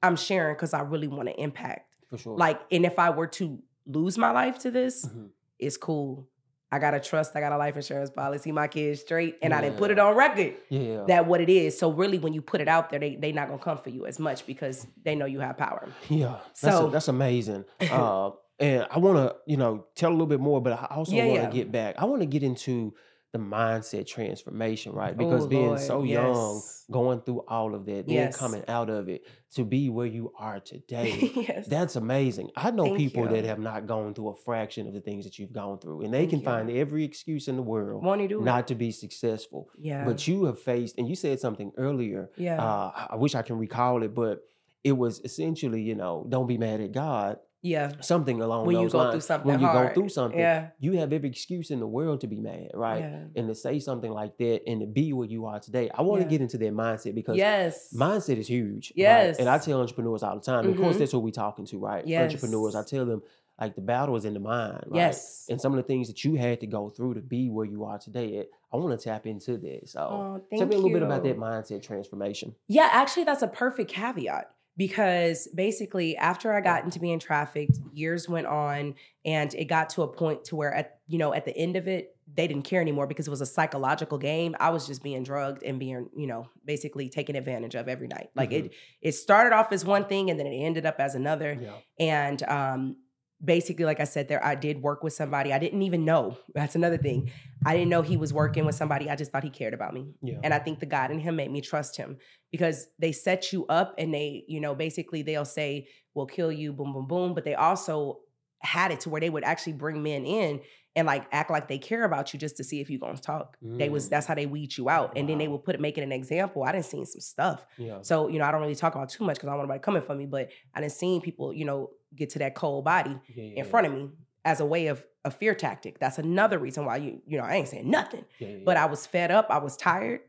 [0.03, 1.89] I'm sharing because I really want to impact.
[2.11, 2.37] for sure.
[2.37, 5.31] Like, and if I were to lose my life to this, Mhm.
[5.59, 6.29] it's cool.
[6.73, 7.37] I got to trust.
[7.37, 8.51] I got a life insurance policy.
[8.51, 11.05] My kids straight, and I didn't put it on record yeah, yeah.
[11.07, 11.79] that what it is.
[11.79, 14.07] So really, when you put it out there, they they not gonna come for you
[14.07, 15.87] as much because they know you have power.
[16.09, 17.64] Yeah, that's So- a, that's amazing.
[17.93, 21.12] Uh, and I want to, you know, tell a little bit more, but I also
[21.12, 21.51] Yeah, want to yeah.
[21.51, 21.97] get back.
[21.99, 22.95] I want to get into
[23.33, 25.16] the mindset transformation, right?
[25.16, 26.61] Because Oh, being Lord, so young,
[26.91, 28.37] going through all of that, then Yes.
[28.37, 29.22] coming out of it
[29.55, 31.30] to be where you are today.
[31.35, 31.66] yes.
[31.66, 32.51] That's amazing.
[32.57, 35.39] I know Thank people that have not gone through a fraction of the things that
[35.39, 36.45] you've gone through, and they Thank can you.
[36.45, 38.66] find every excuse in the world Won't it?
[38.66, 39.70] to be successful.
[39.78, 40.05] Yeah.
[40.05, 42.30] But you have faced, and you said something earlier.
[42.37, 42.62] yeah.
[42.62, 44.41] Uh, I wish I can recall it, but
[44.85, 47.39] it was essentially, you know, don't be mad at God.
[47.63, 47.93] Yeah.
[48.01, 49.13] Something along When you those go lines.
[49.13, 49.89] through something when you hard.
[49.89, 50.69] go through something, Yeah.
[50.81, 53.01] you have every excuse in the world to be mad, right?
[53.01, 53.25] Yeah.
[53.37, 55.89] And to say something like that and to be where you are today.
[55.95, 57.95] I want to get into that mindset because Yes.
[57.97, 58.91] mindset is huge.
[58.93, 58.99] right?
[58.99, 59.39] Yes.
[59.39, 60.99] And I tell entrepreneurs all the time, of course, Mhm.
[60.99, 62.05] that's who we're talking to, right?
[62.07, 63.23] Entrepreneurs, I tell them,
[63.61, 64.97] like, the battle is in the mind, right?
[64.97, 65.47] Yes.
[65.49, 67.85] And some of the things that you had to go through to be where you
[67.85, 69.89] are today, I want to tap into that.
[69.89, 72.55] So Oh, tell me a little bit about that mindset transformation.
[72.67, 78.29] Yeah, actually, that's a perfect caveat because basically, after I got into being trafficked, years
[78.29, 78.95] went on,
[79.25, 81.89] and it got to a point to where, at you know, at the end of
[81.89, 84.57] it, they didn't care anymore because it was a psychological game.
[84.59, 88.31] I was just being drugged and being, you know, basically taken advantage of every night.
[88.35, 91.59] Like it, it started off as one thing, and then it ended up as another.
[91.61, 91.75] Yeah.
[91.99, 92.97] And um,
[93.45, 96.38] basically, like I said, there I did work with somebody I didn't even know.
[96.55, 97.30] That's another thing.
[97.64, 99.11] I didn't know he was working with somebody.
[99.11, 100.12] I just thought he cared about me.
[100.22, 100.38] Yeah.
[100.43, 102.18] And I think the God in him made me trust him
[102.51, 106.72] because they set you up and they, you know, basically they'll say, we'll kill you,
[106.72, 107.34] boom, boom, boom.
[107.34, 108.20] But they also
[108.61, 110.61] had it to where they would actually bring men in
[110.95, 113.57] and like act like they care about you just to see if you're gonna talk.
[113.62, 114.11] They was Mm.
[114.11, 115.14] that's how they weed you out.
[115.16, 116.62] And then they would put it make it an example.
[116.62, 117.66] I didn't see some stuff.
[117.78, 118.03] Yeah.
[118.03, 119.82] So, you know, I don't really talk about too much because I don't want nobody
[119.82, 123.19] coming for me, but I didn't seen people, you know, get to that cold body
[123.35, 124.11] yeah, in front of me
[124.45, 125.99] as a way of a fear tactic.
[125.99, 128.25] That's another reason why you, you know, I ain't saying nothing.
[128.39, 130.21] yeah, But I was fed up, I was tired,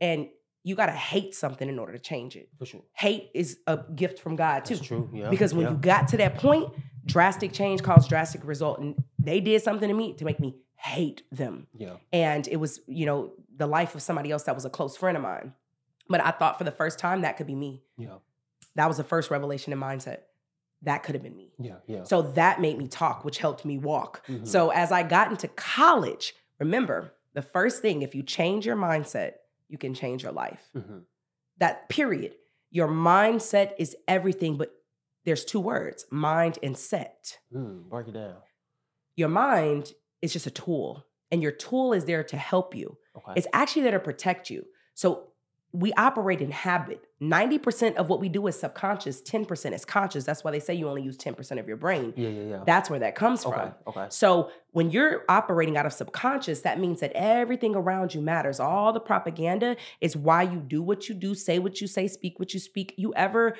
[0.00, 0.28] and
[0.62, 2.48] you gotta hate something in order to change it.
[2.58, 2.82] for sure.
[2.92, 4.74] Hate is a gift from God too.
[4.74, 5.10] That's true.
[5.12, 5.30] Yeah.
[5.30, 6.72] Because when you got to that point,
[7.04, 8.80] drastic change caused drastic result.
[8.80, 11.66] And they did something to me to make me hate them.
[11.72, 11.94] yeah.
[12.12, 15.16] And it was, you know, the life of somebody else that was a close friend
[15.16, 15.54] of mine.
[16.08, 17.82] But I thought for the first time that could be me.
[17.96, 18.18] Yeah.
[18.74, 20.18] That was the first revelation in mindset.
[20.82, 21.52] That could have been me.
[21.58, 21.76] Yeah.
[21.86, 22.04] Yeah.
[22.04, 24.24] So that made me talk, which helped me walk.
[24.26, 24.46] Mhm.
[24.46, 29.34] So as I got into college, remember the first thing, if you change your mindset,
[29.68, 30.70] you can change your life.
[30.74, 31.04] Mhm.
[31.58, 32.36] That period.
[32.70, 34.72] Your mindset is everything, but
[35.24, 37.38] there's two words mind and set.
[37.52, 38.36] Mm, break it down.
[39.16, 42.98] Your mind is just a tool, and your tool is there to help you.
[43.16, 43.32] Okay.
[43.36, 44.66] It's actually there to protect you.
[44.94, 45.32] So
[45.76, 47.04] we operate in habit.
[47.20, 50.24] 90% of what we do is subconscious, 10% is conscious.
[50.24, 52.14] That's why they say you only use 10% of your brain.
[52.16, 52.30] yeah.
[52.30, 52.42] Yeah.
[52.42, 52.62] Yeah.
[52.64, 53.54] That's where that comes okay.
[53.54, 53.74] from.
[53.86, 54.06] Okay.
[54.08, 58.58] So when you're operating out of subconscious, that means that everything around you matters.
[58.58, 62.38] All the propaganda is why you do what you do, say what you say, speak
[62.38, 62.94] what you speak.
[62.96, 63.56] You ever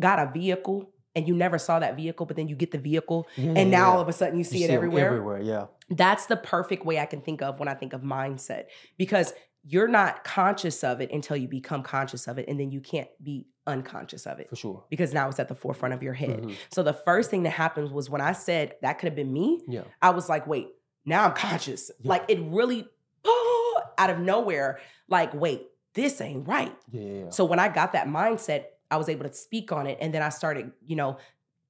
[0.00, 3.26] got a vehicle and you never saw that vehicle, but then you get the vehicle
[3.36, 3.94] Yeah, and now yeah.
[3.94, 5.06] all of a sudden you see You it everywhere?
[5.06, 5.42] Everywhere.
[5.42, 5.66] Yeah.
[5.90, 8.66] That's the perfect way I can think of when I think of mindset
[8.96, 9.32] because
[9.70, 13.08] you're not conscious of it until you become conscious of it and then you can't
[13.22, 14.84] be unconscious of it For sure.
[14.88, 16.42] because now it's at the forefront of your head.
[16.42, 16.56] Mhm.
[16.72, 19.60] So the first thing that happened was when I said that could have been me,
[19.68, 19.82] Yeah.
[20.00, 20.68] I was like, wait,
[21.04, 21.90] now I'm conscious.
[22.00, 22.08] Yeah.
[22.08, 22.88] Like it really
[23.98, 26.74] out of nowhere, like, wait, this ain't right.
[26.90, 27.28] Yeah.
[27.30, 29.98] So when I got that mindset, I was able to speak on it.
[30.00, 31.18] And then I started, you know,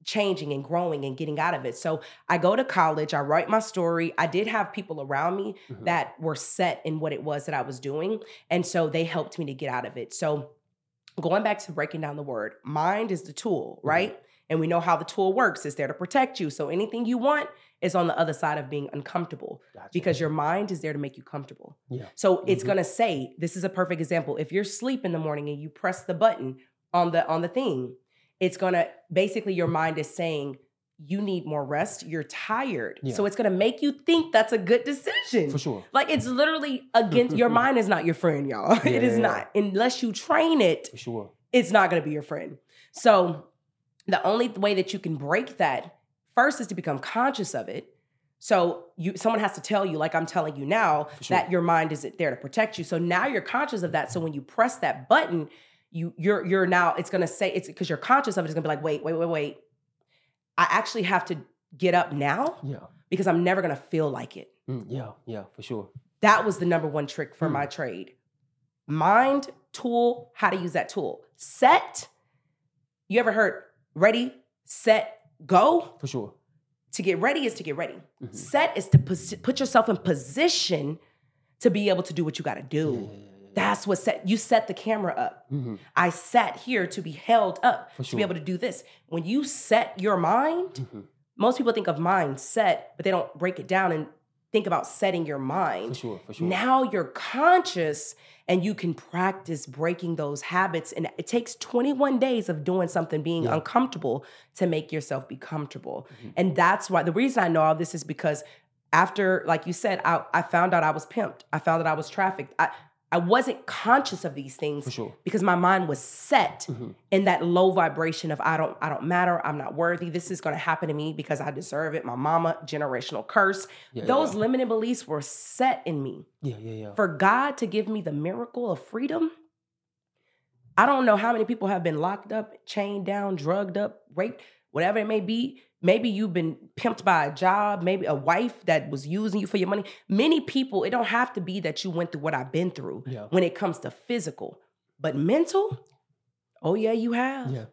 [0.08, 1.76] changing and growing and getting out of it.
[1.76, 2.00] So
[2.30, 4.14] I go to college, I write my story.
[4.16, 5.84] I did have people around me Mhm.
[5.84, 8.22] that were set in what it was that I was doing.
[8.48, 10.14] And so they helped me to get out of it.
[10.14, 10.52] So
[11.20, 13.88] going back to breaking down the word, mind is the tool, Mhm.
[13.88, 14.22] right?
[14.48, 15.66] And we know how the tool works.
[15.66, 16.48] It's there to protect you.
[16.48, 17.50] So anything you want
[17.82, 19.90] is on the other side of being uncomfortable Gotcha.
[19.92, 21.76] because your mind is there to make you comfortable.
[21.90, 22.06] Yeah.
[22.14, 22.68] So it's Mhm.
[22.68, 24.38] gonna say, this is a perfect example.
[24.38, 26.56] If you're asleep in the morning and you press the button
[26.94, 27.94] on the on the thing,
[28.40, 30.58] it's gonna basically your mind is saying
[31.04, 32.04] you need more rest.
[32.06, 32.98] You're tired.
[33.02, 33.14] Yeah.
[33.14, 35.50] So it's gonna make you think that's a good decision.
[35.50, 35.84] For sure.
[35.92, 38.72] Like it's literally against your mind is not your friend, y'all.
[38.84, 39.22] it is Yeah.
[39.22, 39.50] not.
[39.54, 41.30] Unless you train it, For sure.
[41.52, 42.58] it's not going to be your friend.
[42.90, 43.46] So
[44.08, 45.98] the only way that you can break that
[46.34, 47.94] first is to become conscious of it.
[48.40, 51.36] So you someone has to tell you, like I'm telling you now, sure.
[51.36, 52.82] that your mind isn't there to protect you.
[52.84, 54.10] So now you're conscious of that.
[54.12, 55.48] So when you press that button,
[55.90, 58.62] you you're you're now it's gonna say it's because you're conscious of it, it's gonna
[58.62, 59.58] be like, wait, wait, wait, wait.
[60.56, 61.38] I actually have to
[61.76, 62.78] get up now Yeah.
[63.10, 64.50] because I'm never gonna feel like it.
[64.68, 65.10] Mm, yeah.
[65.26, 65.44] Yeah.
[65.54, 65.90] For sure.
[66.20, 67.54] That was the number one trick for Hmm.
[67.54, 68.12] my trade.
[68.86, 71.22] Mind, tool, how to use that tool.
[71.36, 72.08] Set.
[73.08, 73.62] You ever heard
[73.94, 74.34] ready,
[74.64, 75.94] set, go?
[76.00, 76.34] For sure.
[76.92, 78.00] To get ready is to get ready.
[78.22, 78.34] Mhm.
[78.34, 80.98] Set is to pos- put yourself in position
[81.60, 83.08] to be able to do what you got to do.
[83.12, 83.24] yeah.
[83.58, 85.46] That's what set you set the camera up.
[85.52, 85.78] Mhm.
[85.96, 88.84] I sat here to be held up to be able to do this.
[89.08, 91.04] When you set your mind, Mhm.
[91.36, 94.06] most people think of mindset, but they don't break it down and
[94.50, 95.88] think about setting your mind.
[95.90, 96.46] For sure, for sure.
[96.46, 98.14] Now you're conscious
[98.50, 100.90] and you can practice breaking those habits.
[100.92, 103.54] And it takes 21 days of doing something, being Yeah.
[103.56, 104.24] uncomfortable
[104.56, 106.06] to make yourself be comfortable.
[106.24, 106.32] Mhm.
[106.36, 108.42] And that's why the reason I know all this is because
[108.90, 111.40] after, like you said, I, I found out I was pimped.
[111.52, 112.54] I found out I was trafficked.
[112.58, 112.70] I,
[113.10, 115.14] I wasn't conscious of these things sure.
[115.24, 116.94] because my mind was set Mhm.
[117.10, 120.10] in that low vibration of I don't I don't matter, I'm not worthy.
[120.10, 122.04] This is going to happen to me because I deserve it.
[122.04, 123.66] My mama generational curse.
[123.94, 124.40] Yeah, Those yeah.
[124.40, 126.26] limiting beliefs were set in me.
[126.42, 126.94] Yeah, yeah, yeah.
[126.94, 129.30] For God to give me the miracle of freedom,
[130.76, 134.42] I don't know how many people have been locked up, chained down, drugged up, raped,
[134.78, 135.60] whatever it may be.
[135.82, 139.56] Maybe you've been pimped by a job, maybe a wife that was using you for
[139.62, 139.84] your money.
[140.08, 143.04] Many people, it don't have to be that you went through what I've been through
[143.06, 143.26] Yeah.
[143.30, 144.50] when it comes to physical,
[145.04, 145.64] but mental,
[146.62, 147.50] oh yeah, you have.
[147.50, 147.64] Yeah,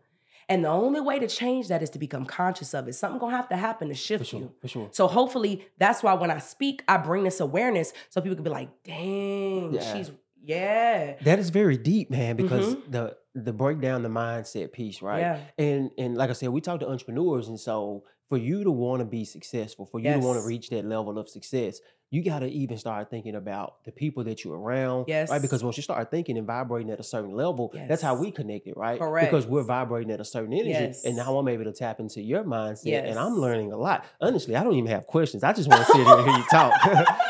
[0.47, 2.93] And the only way to change that is to become conscious of it.
[2.93, 4.51] Something gonna have to happen to shift sure, you.
[4.61, 4.89] for sure.
[4.91, 8.51] So hopefully that's why when I speak, I bring this awareness so people can be
[8.59, 9.93] like, dang, Yeah.
[9.93, 10.11] she's
[10.43, 11.15] yeah.
[11.23, 12.91] That is very deep, man, because Mhm.
[12.91, 15.19] the the breakdown the mindset piece, right?
[15.19, 15.39] Yeah.
[15.57, 19.01] And and like I said, we talk to entrepreneurs, and so for you to want
[19.01, 21.79] to be successful, for you to want to reach that level of success,
[22.09, 25.29] you got to even start thinking about the people that you're around, yes.
[25.29, 25.41] right?
[25.41, 28.21] Because once you start thinking and vibrating at a certain level, that's how Yes.
[28.21, 28.99] we connected, right?
[28.99, 29.29] Correct.
[29.29, 32.43] Because we're vibrating at a certain energy, and now I'm able to tap into your
[32.43, 34.05] mindset, and I'm learning a lot.
[34.21, 35.43] Honestly, I don't even have questions.
[35.43, 36.73] I just want to sit here and hear you talk.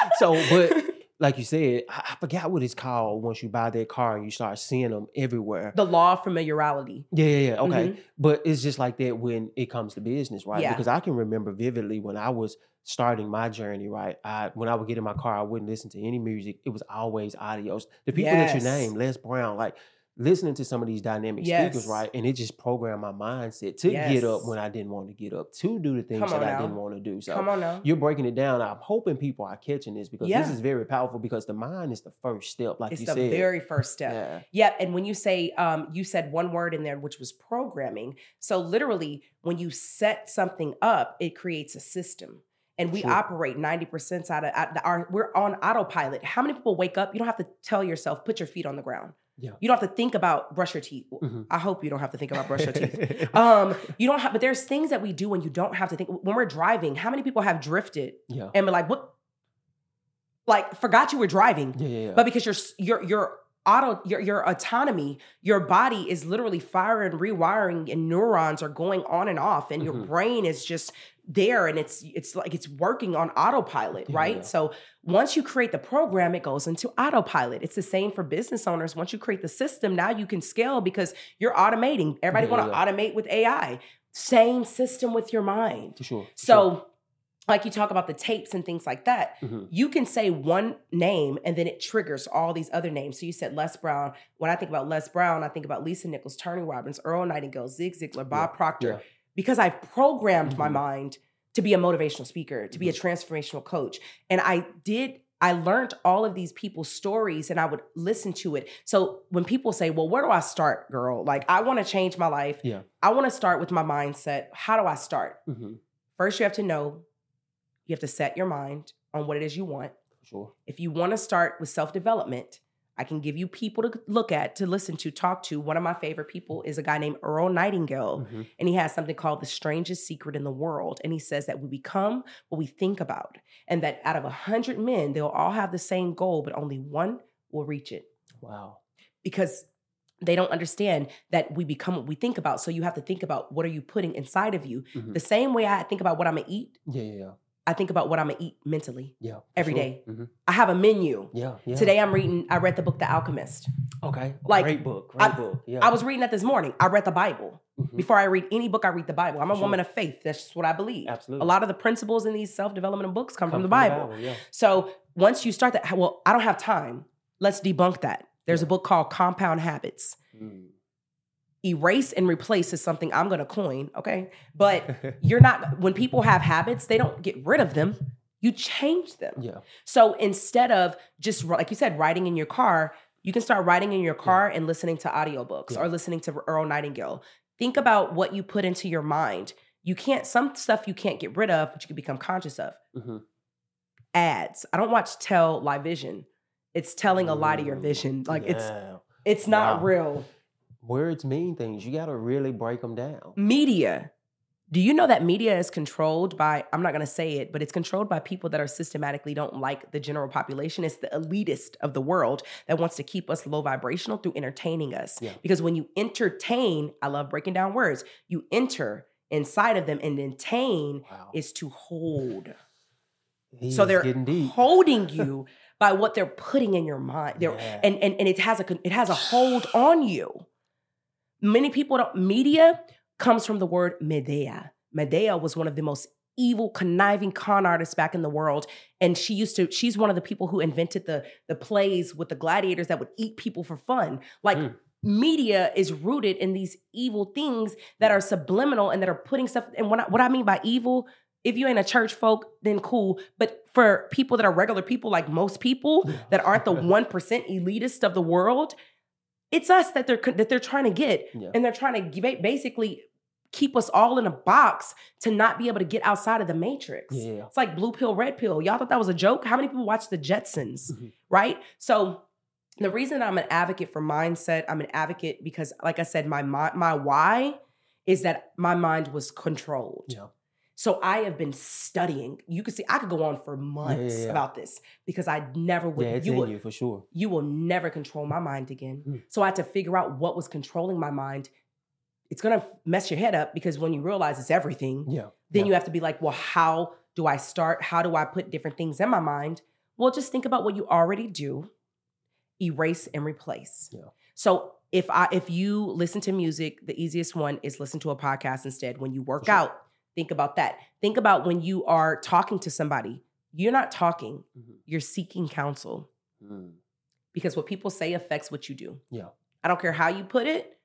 [0.19, 3.87] so, but like you said, I, I forgot what it's called once you buy that
[3.89, 5.71] car and you start seeing them everywhere.
[5.75, 7.05] the law of familiarity.
[7.11, 7.61] Yeah, yeah, yeah.
[7.61, 7.87] Okay.
[7.89, 7.97] Mhm.
[8.17, 10.61] But it's just like that when it comes to business, right?
[10.61, 10.71] Yeah.
[10.73, 14.17] Because I can remember vividly when I was starting my journey, right?
[14.23, 16.59] I when I would get in my car, I wouldn't listen to any music.
[16.65, 17.85] It was always audios.
[18.05, 19.75] The people that you name, Les Brown, like
[20.17, 22.09] listening to some of these dynamic speakers, right?
[22.13, 25.33] And it just programmed my mindset to get up when I didn't want to get
[25.33, 27.19] up, to do the things that on I didn't want to do.
[27.19, 27.81] So Come on now.
[27.83, 28.61] you're breaking it down.
[28.61, 32.01] I'm hoping people are catching this because this is very powerful because the mind is
[32.01, 33.31] the first step, like It's you the said.
[33.31, 34.13] very first step.
[34.13, 34.67] yeah.
[34.69, 38.15] Yeah, and when you say um, you said one word in there, which was programming.
[38.39, 42.41] So literally, when you set something up, it creates a system,
[42.77, 43.11] and we Sure.
[43.11, 45.07] operate ninety percent out of out- our.
[45.11, 46.23] We're on autopilot.
[46.23, 47.13] How many people wake up?
[47.13, 49.11] You don't have to tell yourself put your feet on the ground.
[49.37, 49.51] Yeah.
[49.59, 51.05] You don't have to think about brush your teeth.
[51.11, 51.45] Mhm.
[51.51, 53.29] I hope you don't have to think about brush your teeth.
[53.35, 55.95] Um, you don't have, but there's things that we do when you don't have to
[55.97, 56.09] think.
[56.09, 58.49] When we're driving, how many people have drifted yeah.
[58.53, 59.13] and be like, "What?"
[60.47, 61.75] Like forgot you were driving.
[61.77, 62.13] Yeah, yeah, yeah.
[62.15, 67.13] But because your s- your your auto your your autonomy, your body is literally firing,
[67.13, 70.07] rewiring, and neurons are going on and off, and your Mhm.
[70.07, 70.91] brain is just
[71.27, 74.37] there, and it's it's like it's working on autopilot, right?
[74.37, 74.41] Yeah.
[74.43, 77.63] So once you create the program, it goes into autopilot.
[77.63, 78.95] It's the same for business owners.
[78.95, 82.17] Once you create the system, now you can scale because you're automating.
[82.21, 82.85] Everybody Yeah, want to yeah.
[82.85, 83.79] automate with AI.
[84.11, 85.97] Same system with your mind.
[85.97, 86.27] for sure.
[86.37, 86.85] for sure.
[87.47, 89.67] Like you talk about the tapes and things like that Mhm.
[89.69, 93.19] you can say one name and then it triggers all these other names.
[93.19, 94.13] So you said Les Brown.
[94.37, 97.67] When I think about Les Brown, I think about Lisa Nichols, Tony Robbins, Earl Nightingale,
[97.67, 98.99] Zig Ziglar, Bob Proctor, yeah.
[99.35, 100.71] because I've programmed my Mhm.
[100.73, 101.17] mind
[101.53, 103.07] to be a motivational speaker, to be a Mm-hmm.
[103.07, 103.99] transformational coach.
[104.29, 108.55] And I did, I learned all of these people's stories and I would listen to
[108.55, 108.67] it.
[108.85, 111.23] So when people say, Well, where do I start, girl?
[111.23, 112.59] Like, I want to change my life.
[112.63, 112.81] Yeah.
[113.03, 114.47] I want to start with my mindset.
[114.53, 115.41] How do I start?
[115.47, 115.77] Mhm.
[116.17, 117.01] First, you have to know,
[117.85, 119.91] you have to set your mind on what it is you want.
[120.23, 120.53] Sure.
[120.65, 122.59] If you want to start with self development,
[122.97, 125.59] I can give you people to look at, to listen to, talk to.
[125.59, 128.47] One of my favorite people is a guy named Earl Nightingale, Mhm.
[128.57, 131.01] and he has something called the strangest secret in the world.
[131.03, 134.29] And he says that we become what we think about, and that out of a
[134.29, 137.19] hundred men, they'll all have the same goal, but only one
[137.51, 138.05] will reach it
[138.41, 138.77] Wow.
[139.23, 139.65] because
[140.21, 142.61] they don't understand that we become what we think about.
[142.61, 144.83] So you have to think about what are you putting inside of you.
[144.95, 145.13] Mhm.
[145.13, 147.31] The same way I think about what I'm gonna eat, Yeah, yeah, yeah.
[147.67, 149.15] I think about what I'm gonna eat mentally.
[149.19, 149.39] Yeah.
[149.55, 149.81] Every sure.
[149.81, 150.03] day.
[150.07, 150.29] Mhm.
[150.47, 151.29] I have a menu.
[151.33, 151.75] Yeah, yeah.
[151.75, 153.69] Today I'm reading, I read the book The Alchemist.
[154.03, 154.35] Okay.
[154.45, 155.13] Like, great book.
[155.13, 155.63] Great I- book.
[155.65, 155.79] Yeah.
[155.81, 156.73] I was reading that this morning.
[156.79, 157.61] I read the Bible.
[157.79, 157.95] Mhm.
[157.97, 159.41] Before I read any book, I read the Bible.
[159.41, 160.21] I'm a For woman of faith.
[160.23, 161.07] That's just what I believe.
[161.07, 161.43] Absolutely.
[161.43, 164.13] A lot of the principles in these self development books come, Come from the Bible.
[164.19, 164.35] Yeah.
[164.51, 167.05] So once you start that, well, I don't have time.
[167.39, 168.27] Let's debunk that.
[168.45, 170.17] There's a book called Compound Habits.
[170.39, 170.67] Mm.
[171.65, 173.89] Erase and replace is something I'm going to coin.
[173.97, 174.29] Okay.
[174.55, 177.95] But you're not, when people have habits, they don't get rid of them,
[178.41, 179.33] you change them.
[179.39, 179.59] yeah.
[179.85, 182.93] So instead of just like you said, riding in your car,
[183.23, 185.79] you can start riding in your car and listening to audiobooks Yeah.
[185.81, 187.23] or listening to Earl Nightingale.
[187.57, 189.53] Think about what you put into your mind.
[189.83, 192.73] You can't some stuff you can't get rid of, but you can become conscious of.
[192.95, 193.21] Mhm.
[194.13, 194.65] Ads.
[194.71, 196.25] I don't watch tell live vision.
[196.73, 198.23] It's telling a lie to your Mm, vision.
[198.27, 198.69] Like it's
[199.25, 199.83] it's not Wow.
[199.85, 200.25] real.
[200.87, 201.85] Words mean things.
[201.85, 203.33] You got to really break them down.
[203.35, 204.11] Media.
[204.71, 207.61] Do you know that media is controlled by, I'm not going to say it, but
[207.61, 210.83] it's controlled by people that are systematically don't like the general population.
[210.83, 214.95] It's the elitist of the world that wants to keep us low vibrational through entertaining
[214.95, 215.19] us.
[215.21, 215.33] Yeah.
[215.43, 220.19] Because when you entertain, I love breaking down words, you enter inside of them and
[220.19, 221.29] entertain Wow.
[221.35, 222.53] is to hold.
[223.51, 224.03] He so they're
[224.49, 225.45] holding you
[225.79, 227.35] by what they're putting in your mind.
[227.39, 227.79] They're, Yeah.
[227.83, 230.45] and, and and it has a it has a hold on you.
[231.45, 232.81] Many people don't media
[233.19, 234.71] comes from the word Medea.
[234.91, 238.65] Medea was one of the most evil, conniving con artists back in the world.
[238.99, 242.29] And she used to, she's one of the people who invented the, the plays with
[242.29, 244.19] the gladiators that would eat people for fun.
[244.43, 244.75] Like Mm.
[245.03, 249.65] media is rooted in these evil things that are subliminal and that are putting stuff.
[249.77, 251.07] And what I, what I mean by evil,
[251.43, 253.19] if you ain't a church folk, then cool.
[253.37, 257.47] But for people that are regular people, like most people that aren't the one percent
[257.47, 258.73] elitist of the world,
[259.51, 261.51] it's us that they're that they're trying to get, Yeah.
[261.53, 263.03] and they're trying to basically
[263.51, 266.53] keep us all in a box to not be able to get outside of the
[266.53, 267.15] matrix.
[267.15, 267.45] Yeah.
[267.45, 268.61] It's like blue pill, red pill.
[268.61, 269.45] Y'all thought that was a joke?
[269.45, 270.91] How many people watch the Jetsons?
[270.91, 271.13] Mhm.
[271.29, 271.57] Right?
[271.77, 272.23] So
[272.79, 276.41] the reason I'm an advocate for mindset, I'm an advocate because, like I said, my
[276.41, 277.59] my, my why
[278.05, 280.05] is that my mind was controlled.
[280.09, 280.27] Yeah.
[280.77, 282.41] So I have been studying.
[282.47, 284.29] You can see I could go on for months yeah.
[284.29, 286.05] about this because I never would.
[286.05, 287.05] Yeah, it's you in would, you for sure.
[287.13, 289.03] you will never control my mind again.
[289.07, 289.21] Mm.
[289.29, 291.49] So I had to figure out what was controlling my mind.
[292.29, 295.27] It's gonna mess your head up because when you realize it's everything, Yeah.
[295.49, 295.67] then yeah.
[295.67, 297.81] you have to be like, well, how do I start?
[297.81, 299.61] How do I put different things in my mind?
[299.95, 301.69] Well, just think about what you already do,
[302.61, 303.89] erase and replace.
[303.93, 304.09] Yeah.
[304.33, 308.15] So if I if you listen to music, the easiest one is listen to a
[308.15, 308.97] podcast instead.
[308.97, 309.55] When you work sure.
[309.55, 309.84] out,
[310.15, 310.77] think about that.
[311.01, 313.21] Think about when you are talking to somebody.
[313.53, 314.75] You're not talking, Mhm.
[314.85, 316.09] you're seeking counsel
[316.43, 316.73] Mm.
[317.33, 318.99] because what people say affects what you do.
[319.09, 319.29] Yeah.
[319.63, 320.77] I don't care how you put it.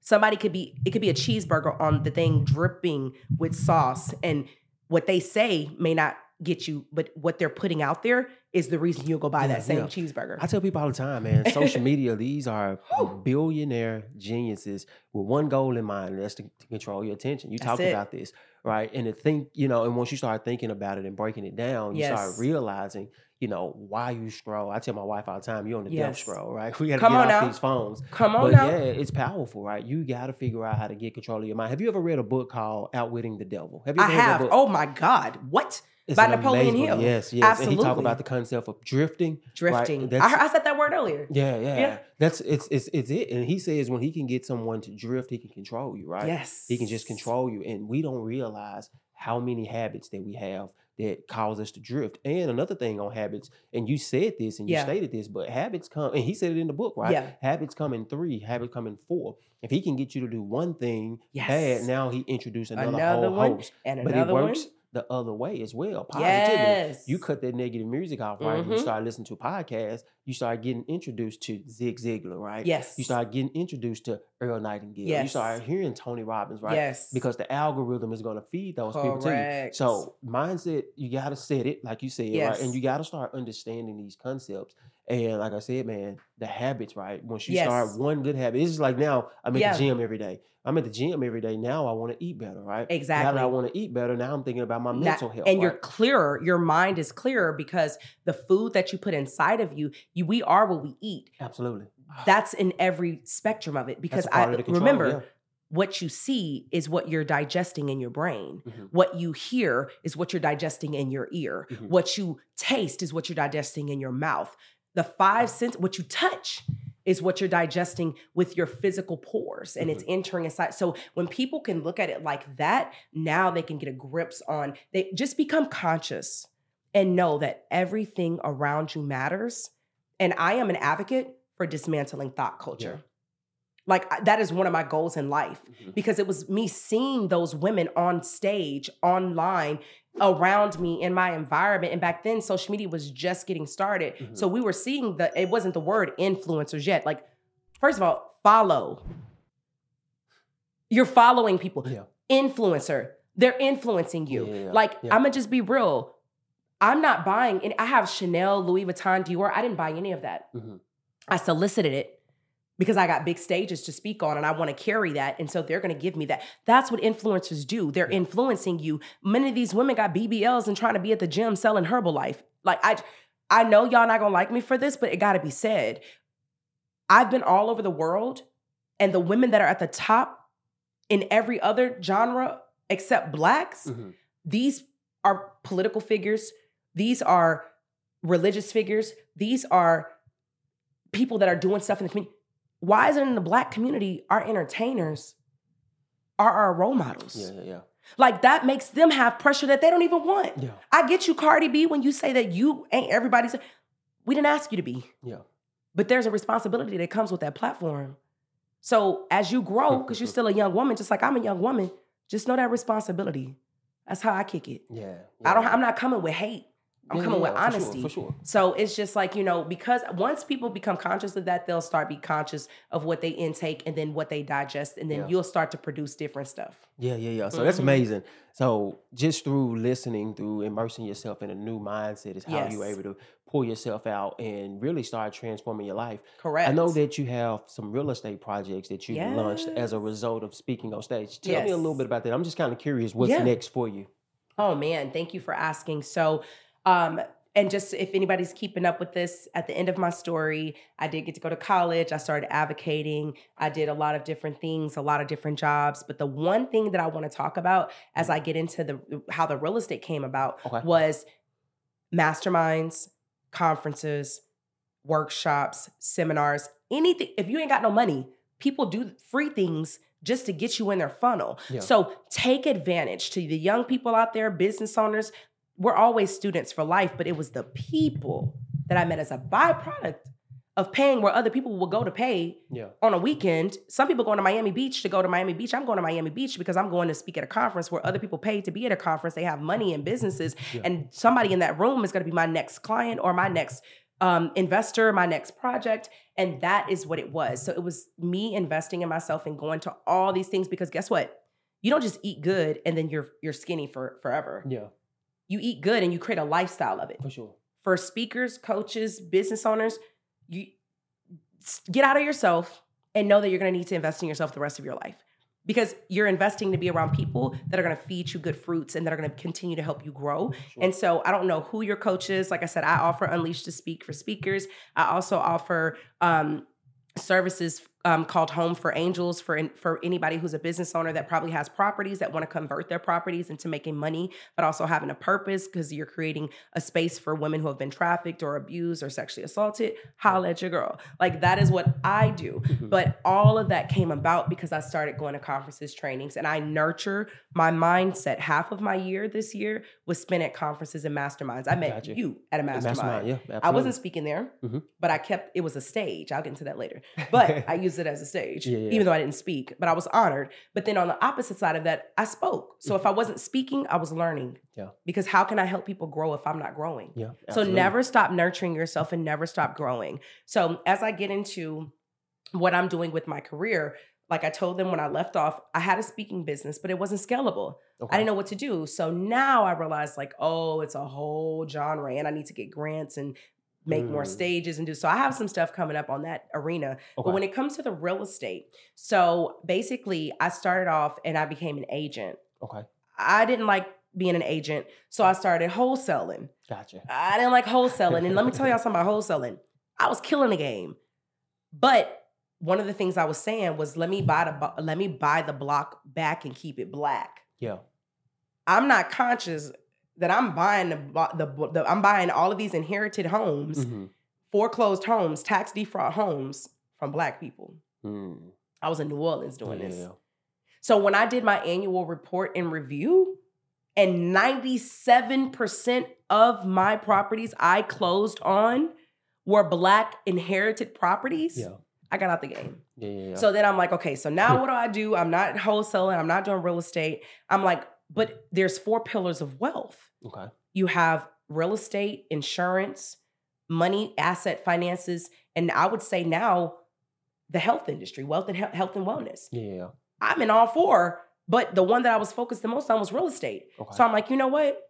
[0.00, 4.14] Somebody could be, it could be a cheeseburger on the thing dripping with sauce.
[4.22, 4.48] And
[4.88, 8.78] what they say may not get you, but what they're putting out there is the
[8.78, 9.84] reason you'll go buy Yeah, that same yeah.
[9.84, 10.38] cheeseburger.
[10.40, 12.78] I tell people all the time, man, social media, these are
[13.24, 17.50] billionaire geniuses with one goal in mind, and that's to, to control your attention.
[17.52, 17.92] You That's talked it.
[17.92, 18.32] about this,
[18.64, 18.90] right?
[18.92, 21.56] And to think, you know, and once you start thinking about it and breaking it
[21.56, 23.08] down, you start realizing,
[23.40, 24.70] you know, why you scroll.
[24.70, 26.78] I tell my wife all the time, you're on the death scroll, right?
[26.80, 27.46] We gotta Come get on off now.
[27.48, 28.02] these phones.
[28.10, 28.66] Come on But now.
[28.68, 29.84] yeah, it's powerful, right?
[29.84, 31.70] You gotta figure out how to get control of your mind.
[31.70, 33.82] Have you ever read a book called Outwitting the Devil?
[33.86, 34.40] Have you I ever read that have.
[34.40, 34.50] book?
[34.52, 35.38] Oh my God.
[35.50, 35.80] What?
[36.08, 36.86] It's by Napoleon book.
[36.86, 37.00] Hill.
[37.02, 37.60] Yes, yes.
[37.60, 39.40] And he talked about the concept of drifting.
[39.54, 40.12] Drifting.
[40.14, 41.26] I, heard, I said that word earlier.
[41.30, 41.98] Yeah, yeah, Yeah.
[42.18, 43.30] That's it's it's it's it.
[43.30, 46.26] And he says when he can get someone to drift, he can control you, right?
[46.26, 46.64] Yes.
[46.66, 47.62] He can just control you.
[47.62, 52.18] And we don't realize how many habits that we have that cause us to drift.
[52.24, 54.82] And another thing on habits, and you said this and you Yeah.
[54.84, 57.12] stated this, but habits come, and he said it in the book, right?
[57.12, 57.26] Yeah.
[57.40, 59.36] Habits come in three, habits come in four.
[59.62, 61.48] If he can get you to do one thing Yes.
[61.48, 63.72] bad, now he introduced another, Another whole one, host.
[63.84, 64.72] and But it another works one.
[64.92, 66.04] The other way as well.
[66.04, 66.52] Positivity.
[66.62, 67.08] Yes.
[67.08, 68.64] You cut that negative music off, right?
[68.64, 68.78] You Mhm.
[68.80, 70.02] start listening to podcasts.
[70.24, 72.64] You start getting introduced to Zig Ziglar, right?
[72.64, 72.94] Yes.
[72.96, 75.06] You start getting introduced to Earl Nightingale.
[75.06, 75.24] Yes.
[75.24, 76.74] You start hearing Tony Robbins, right?
[76.74, 77.12] Yes.
[77.12, 79.28] Because the algorithm is going to feed those people to
[79.66, 79.72] you.
[79.74, 82.60] So mindset, you got to set it, like you said, right?
[82.60, 84.74] And you got to start understanding these concepts.
[85.08, 87.24] And like I said, man, the habits, right?
[87.24, 87.66] Once you Yes.
[87.66, 89.72] start one good habit, it's just like now I'm at Yeah.
[89.72, 90.40] the gym every day.
[90.64, 91.56] I'm at the gym every day.
[91.56, 92.86] Now I want to eat better, right?
[92.90, 93.24] Exactly.
[93.24, 93.42] Now that.
[93.42, 95.46] I want to eat better, now I'm thinking about my That- mental health.
[95.48, 97.96] and you're clearer your mind is clearer because
[98.26, 101.86] the food that you put inside of you, you we are what we eat absolutely.
[102.26, 105.20] that's in every spectrum of it because i control, remember yeah.
[105.70, 108.88] what you see is what you're digesting in your brain Mhm.
[108.90, 111.88] what you hear is what you're digesting in your ear Mhm.
[111.88, 114.56] what you taste is what you're digesting in your mouth
[114.98, 116.64] the five sense what you touch
[117.04, 120.74] is what you're digesting with your physical pores and it's entering inside.
[120.74, 124.42] So when people can look at it like that now they can get a grips
[124.48, 126.48] on they just become conscious
[126.92, 129.70] and know that everything around you matters.
[130.18, 133.00] And i am an advocate for dismantling thought culture.
[133.86, 135.94] Like that is one of my goals in life Mhm.
[135.94, 139.78] because it was me seeing those women on stage online
[140.20, 141.92] around me in my environment.
[141.92, 144.14] And back then social media was just getting started.
[144.16, 144.36] Mhm.
[144.38, 147.04] so we were seeing the it wasn't the word influencers yet.
[147.06, 147.24] Like
[147.80, 149.02] first of all follow.
[150.90, 151.84] You're following people.
[151.88, 152.04] Yeah.
[152.30, 153.10] influencer.
[153.36, 154.46] They're influencing you.
[154.46, 155.14] Yeah, like yeah.
[155.14, 156.14] i'm gonna just be real.
[156.80, 159.50] I'm not buying and i have chanel louis vuitton dior.
[159.54, 160.52] I didn't buy any of that.
[160.54, 160.80] Mhm.
[161.28, 162.17] i solicited it
[162.78, 165.36] because I got big stages to speak on and I want to carry that.
[165.38, 166.42] And so they're going to give me that.
[166.64, 167.90] That's what influencers do.
[167.90, 169.00] They're influencing you.
[169.22, 172.42] Many of these women got BBLs and trying to be at the gym selling Herbalife.
[172.64, 172.96] Like I
[173.50, 175.50] I know y'all not going to like me for this, but it got to be
[175.50, 176.00] said.
[177.08, 178.42] I've been all over the world
[179.00, 180.50] and the women that are at the top
[181.08, 182.60] in every other genre
[182.90, 184.14] except blacks, Mhm.
[184.44, 184.84] these
[185.24, 186.52] are political figures,
[186.94, 187.64] these are
[188.22, 190.10] religious figures, these are
[191.12, 192.34] people that are doing stuff in the community.
[192.80, 195.34] Why is it in the black community our entertainers
[196.38, 197.36] are our role models?
[197.36, 197.80] Yeah, yeah, yeah.
[198.16, 200.52] Like that makes them have pressure that they don't even want.
[200.62, 200.70] Yeah.
[200.90, 203.54] I get you, Cardi B, when you say that you ain't everybody's.
[204.24, 205.38] We didn't ask you to be, Yeah.
[205.94, 208.16] but there's a responsibility that comes with that platform.
[208.80, 211.60] So as you grow, because you're still a young woman, just like I'm a young
[211.60, 211.90] woman,
[212.28, 213.56] just know that responsibility.
[214.06, 214.82] That's how I kick it.
[214.90, 215.14] Yeah.
[215.44, 215.66] I don't.
[215.66, 216.64] I'm not coming with hate.
[217.10, 218.02] I'm Yeah, coming yeah, with sure, honesty.
[218.02, 218.34] For sure.
[218.42, 222.08] So it's just like, you know, because once people become conscious of that, they'll start
[222.08, 225.26] be conscious of what they intake and then what they digest, and then Yeah.
[225.28, 226.86] you'll start to produce different stuff.
[226.98, 227.48] Yeah, yeah, yeah.
[227.48, 227.82] So that's Mhm.
[227.84, 228.22] amazing.
[228.52, 233.04] So just through listening, through immersing yourself in a new mindset is how you're able
[233.04, 233.16] to
[233.48, 236.20] pull yourself out and really start transforming your life.
[236.38, 236.68] Correct.
[236.68, 240.42] I know that you have some real estate projects that you launched as a result
[240.42, 241.40] of speaking on stage.
[241.40, 242.32] Tell me a little bit about that.
[242.34, 244.06] I'm just kind of curious what's next for you.
[244.58, 246.02] Oh man, thank you for asking.
[246.02, 246.42] So,
[246.88, 247.20] um,
[247.54, 251.08] and just if anybody's keeping up with this, at the end of my story, I
[251.08, 252.12] did get to go to college.
[252.12, 253.34] I started advocating.
[253.56, 256.04] I did a lot of different things, a lot of different jobs.
[256.06, 259.22] But the one thing that I want to talk about as I get into the
[259.30, 260.80] how the real estate came about Okay.
[260.84, 261.24] was
[262.14, 263.08] masterminds,
[263.50, 264.42] conferences,
[265.04, 267.28] workshops, seminars, anything.
[267.36, 268.28] If you ain't got no money,
[268.60, 271.58] people do free things just to get you in their funnel.
[271.70, 271.80] Yeah.
[271.80, 275.32] So take advantage to the young people out there, business owners.
[275.78, 278.54] We're always students for life, but it was the people
[278.88, 280.16] that I met as a byproduct
[280.76, 282.90] of paying where other people will go to pay Yeah.
[283.02, 283.78] on a weekend.
[283.88, 285.74] Some people going to Miami Beach to go to Miami Beach.
[285.74, 288.20] I'm going to Miami Beach because I'm going to speak at a conference where other
[288.20, 289.34] people pay to be at a conference.
[289.34, 290.82] They have money and businesses, Yeah.
[290.84, 293.82] and somebody in that room is going to be my next client or my next
[294.20, 296.10] um, investor, my next project.
[296.36, 297.60] And that is what it was.
[297.62, 301.08] So it was me investing in myself and going to all these things because guess
[301.10, 301.40] what?
[301.82, 304.64] You don't just eat good and then you're you're skinny for forever.
[304.68, 304.88] Yeah,
[305.48, 307.54] You eat good and you create a lifestyle of it for sure.
[307.82, 309.98] for speakers, coaches, business owners,
[310.48, 310.66] you
[311.90, 312.82] get out of yourself
[313.14, 314.94] and know that you're going to need to invest in yourself the rest of your
[314.94, 315.16] life
[315.66, 318.94] because you're investing to be around people that are going to feed you good fruits
[318.96, 320.50] and that are going to continue to help you grow.
[320.72, 320.82] Sure.
[320.82, 322.50] And so I don't know who your coach is.
[322.50, 324.66] Like I said, I offer Unleash to Speak for speakers.
[324.96, 326.66] I also offer um,
[327.16, 331.50] services um, called Home for Angels for for anybody who's a business owner that probably
[331.50, 335.14] has properties that want to convert their properties into making money, but also having a
[335.14, 339.10] purpose because you're creating a space for women who have been trafficked or abused or
[339.10, 339.94] sexually assaulted.
[340.18, 340.98] Holla at your girl.
[341.18, 342.62] Like that is what I do.
[342.64, 342.88] Mhm.
[342.88, 346.60] But all of that came about because I started going to conferences, trainings, and I
[346.60, 348.38] nurture my mindset.
[348.38, 351.66] Half of my year this year was spent at conferences and masterminds.
[351.70, 352.14] I met Gotcha.
[352.16, 353.26] you at a The mastermind.
[353.28, 353.60] yeah, absolutely.
[353.62, 354.82] I wasn't speaking there, Mhm.
[355.00, 356.30] but I kept it was a stage.
[356.32, 357.00] I'll get into that later.
[357.32, 358.90] But I used it as a stage, Yeah, yeah.
[358.90, 359.72] even though I didn't speak.
[359.78, 360.50] But I was honored.
[360.74, 362.74] But then on the opposite side of that, I spoke.
[362.80, 364.48] So if I wasn't speaking, I was learning.
[364.48, 364.80] Mm-hmm.
[364.80, 364.88] Yeah.
[365.06, 367.12] Because how can I help people grow if I'm not growing?
[367.16, 370.18] Yeah, So never stop nurturing yourself and never stop growing.
[370.44, 371.92] So as I get into
[372.52, 373.94] what I'm doing with my career,
[374.30, 376.98] like I told them when I left off, I had a speaking business, but it
[376.98, 377.76] wasn't scalable.
[378.00, 378.14] Okay.
[378.14, 378.86] I didn't know what to do.
[378.86, 382.70] So now I realized like, oh, it's a whole genre and I need to get
[382.70, 383.36] grants and
[383.86, 384.26] make more Mm.
[384.26, 386.98] stages and do so I have some stuff coming up on that arena.
[387.16, 391.44] But when it comes to the real estate, so basically I started off and I
[391.46, 392.38] became an agent.
[392.62, 392.82] Okay,
[393.18, 396.48] I didn't like being an agent, so I started wholesaling.
[396.68, 397.00] gotcha.
[397.08, 398.26] I didn't like wholesaling.
[398.26, 399.58] And let me tell y'all something about wholesaling.
[399.98, 400.96] I was killing the game.
[401.72, 402.26] But
[402.58, 405.42] one of the things I was saying was let me buy the let me buy
[405.42, 407.40] the block back and keep it black.
[407.60, 407.78] Yeah,
[408.66, 409.70] I'm not conscious
[410.18, 410.96] that I'm buying the,
[411.36, 414.10] the, the I'm buying all of these inherited homes, Mhm.
[414.52, 417.74] foreclosed homes, tax defraud homes from black people.
[418.04, 418.38] Mm.
[418.82, 420.08] I was in New Orleans doing Yeah, this.
[420.80, 423.38] So when I did my annual report and review,
[423.96, 428.90] and 97% of my properties I closed on
[429.44, 431.72] were black inherited properties, Yeah,
[432.10, 432.82] I got out the game.
[432.96, 433.34] yeah, yeah, yeah.
[433.36, 435.14] So then I'm like, okay, so now what do I do?
[435.16, 437.22] I'm not wholesaling, I'm not doing real estate.
[437.48, 440.10] I'm like, but there's four pillars of wealth.
[440.24, 440.46] okay.
[440.74, 443.16] You have real estate, insurance,
[443.68, 446.74] money, asset finances, and I would say now
[447.50, 449.48] the health industry, wealth and he- health and wellness.
[449.52, 449.88] Yeah.
[450.20, 453.12] I'm in all four, but the one that I was focused the most on was
[453.12, 453.68] real estate.
[453.80, 453.96] Okay.
[453.96, 454.80] So I'm like, you know what?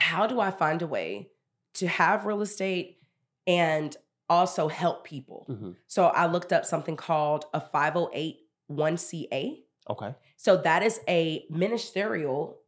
[0.00, 1.30] How do I find a way
[1.74, 2.98] to have real estate
[3.46, 3.96] and
[4.28, 5.46] also help people?
[5.48, 5.76] Mhm.
[5.86, 8.36] So I looked up something called a 508
[8.70, 9.64] 1CA.
[9.88, 10.14] Okay.
[10.36, 12.58] So that is a ministerial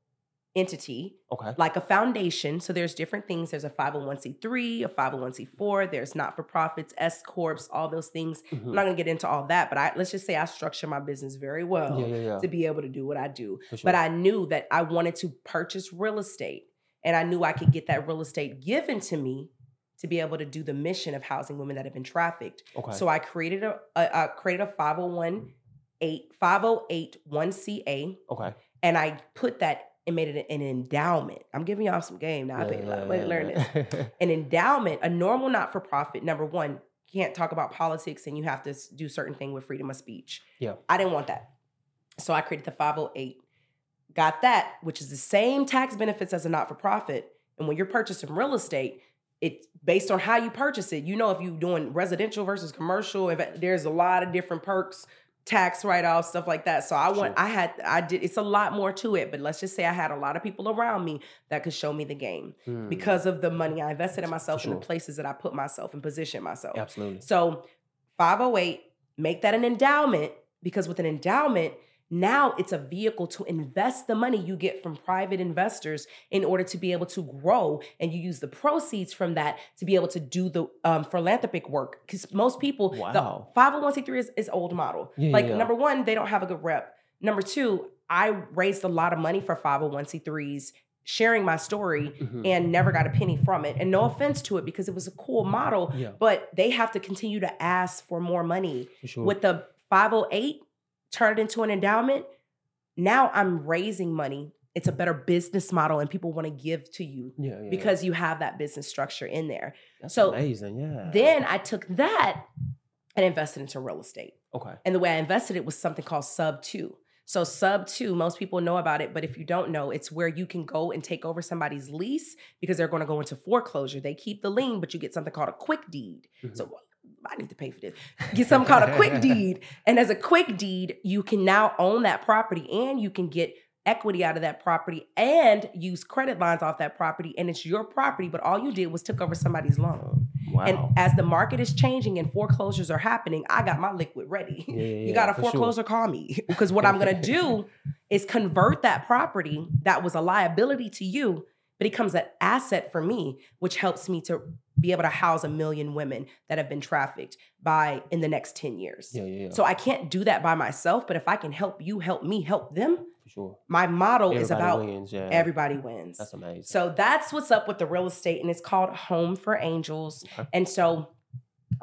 [0.56, 1.54] entity Okay.
[1.58, 2.58] like a foundation.
[2.58, 3.52] So there's different things.
[3.52, 8.42] There's a 501c3, a 501c4, there's not for profits, S corps, all those things.
[8.50, 8.74] I'm Mhm.
[8.74, 11.36] not gonna get into all that, but I let's just say I structure my business
[11.36, 12.38] very well Yeah, yeah, yeah.
[12.38, 13.60] to be able to do what I do.
[13.68, 13.78] Sure.
[13.84, 16.66] But I knew that I wanted to purchase real estate,
[17.04, 19.50] and I knew I could get that real estate given to me
[20.00, 22.64] to be able to do the mission of housing women that have been trafficked.
[22.74, 22.90] okay.
[22.92, 25.54] So I created a, a, I created a 501 8
[26.02, 28.54] 5081CA okay.
[28.82, 31.42] and I put that and made it an endowment.
[31.52, 32.60] I'm giving y'all some game now.
[32.60, 33.66] I paid a lot of money to learn this.
[34.20, 36.80] An endowment, a normal not for profit, number one,
[37.12, 40.42] can't talk about politics and you have to do certain thing with freedom of speech.
[40.58, 40.74] Yeah.
[40.88, 41.50] I didn't want that.
[42.18, 43.42] So I created the 508.
[44.14, 47.32] Got that, which is the same tax benefits as a not for profit.
[47.58, 49.02] And when you're purchasing real estate,
[49.40, 51.04] it's based on how you purchase it.
[51.04, 55.06] You know, if you're doing residential versus commercial, if there's a lot of different perks,
[55.44, 56.84] tax write-offs, stuff like that.
[56.84, 57.44] So I want, Sure.
[57.44, 58.22] I had, I did.
[58.22, 60.42] It's a lot more to it, but let's just say I had a lot of
[60.42, 63.90] people around me that could show me the game Mm, because of the money I
[63.92, 66.76] invested in myself and the places that I put myself and position myself.
[66.78, 67.20] absolutely.
[67.22, 67.64] So
[68.18, 68.80] 508,
[69.16, 70.32] make that an endowment
[70.62, 71.72] because with an endowment,
[72.10, 76.64] now it's a vehicle to invest the money you get from private investors in order
[76.64, 80.08] to be able to grow and you use the proceeds from that to be able
[80.08, 83.12] to do the um, philanthropic work because most people Wow.
[83.54, 85.56] the 501c3 is, is old model Yeah, like yeah.
[85.56, 89.18] number one they don't have a good rep number two i raised a lot of
[89.18, 90.72] money for 501c3s
[91.04, 92.46] sharing my story Mhm.
[92.46, 93.76] and never got a penny from it.
[93.80, 96.92] And no offense to it because it was a cool model, Yeah, but they have
[96.92, 98.86] to continue to ask for more money.
[99.00, 99.24] for sure.
[99.24, 100.60] With the 508,
[101.12, 102.24] turn it into an endowment.
[102.96, 104.52] Now I'm raising money.
[104.74, 107.70] It's a better business model and people want to give to you yeah, yeah.
[107.70, 109.74] because you have that business structure in there.
[110.00, 110.78] That's so amazing.
[110.78, 111.10] Yeah.
[111.12, 112.44] Then I took that
[113.16, 114.34] and invested into real estate.
[114.54, 114.74] okay.
[114.84, 116.96] And the way I invested it was something called Sub 2.
[117.24, 120.28] So Sub 2, most people know about it, but if you don't know, it's where
[120.28, 124.00] you can go and take over somebody's lease because they're going to go into foreclosure.
[124.00, 126.26] They keep the lien, but you get something called a quick deed.
[126.44, 126.56] Mhm.
[126.56, 126.70] So
[127.26, 127.94] I need to pay for this.
[128.34, 129.60] Get something called a quick deed.
[129.86, 133.54] And as a quick deed, you can now own that property and you can get
[133.86, 137.82] equity out of that property and use credit lines off that property and it's your
[137.82, 140.64] property but all you did was took over somebody's loan Wow.
[140.66, 144.66] and as the market is changing and foreclosures are happening i got my liquid ready
[144.68, 145.50] Yeah, yeah, you got a for sure.
[145.52, 147.66] foreclosure call me because what i'm going to do
[148.10, 151.46] is convert that property that was a liability to you
[151.80, 154.42] but it becomes an asset for me which helps me to
[154.78, 158.54] be able to house a million women that have been trafficked by in the next
[158.56, 159.50] 10 years Yeah, yeah, yeah.
[159.50, 162.42] so i can't do that by myself but if i can help you help me
[162.42, 163.58] help them sure.
[163.68, 165.28] my is Everybody about wins, yeah.
[165.32, 166.62] everybody wins That's amazing.
[166.64, 170.24] so that's what's up with the real estate, and it's called Home for Angels.
[170.38, 170.48] Okay.
[170.52, 171.08] And so,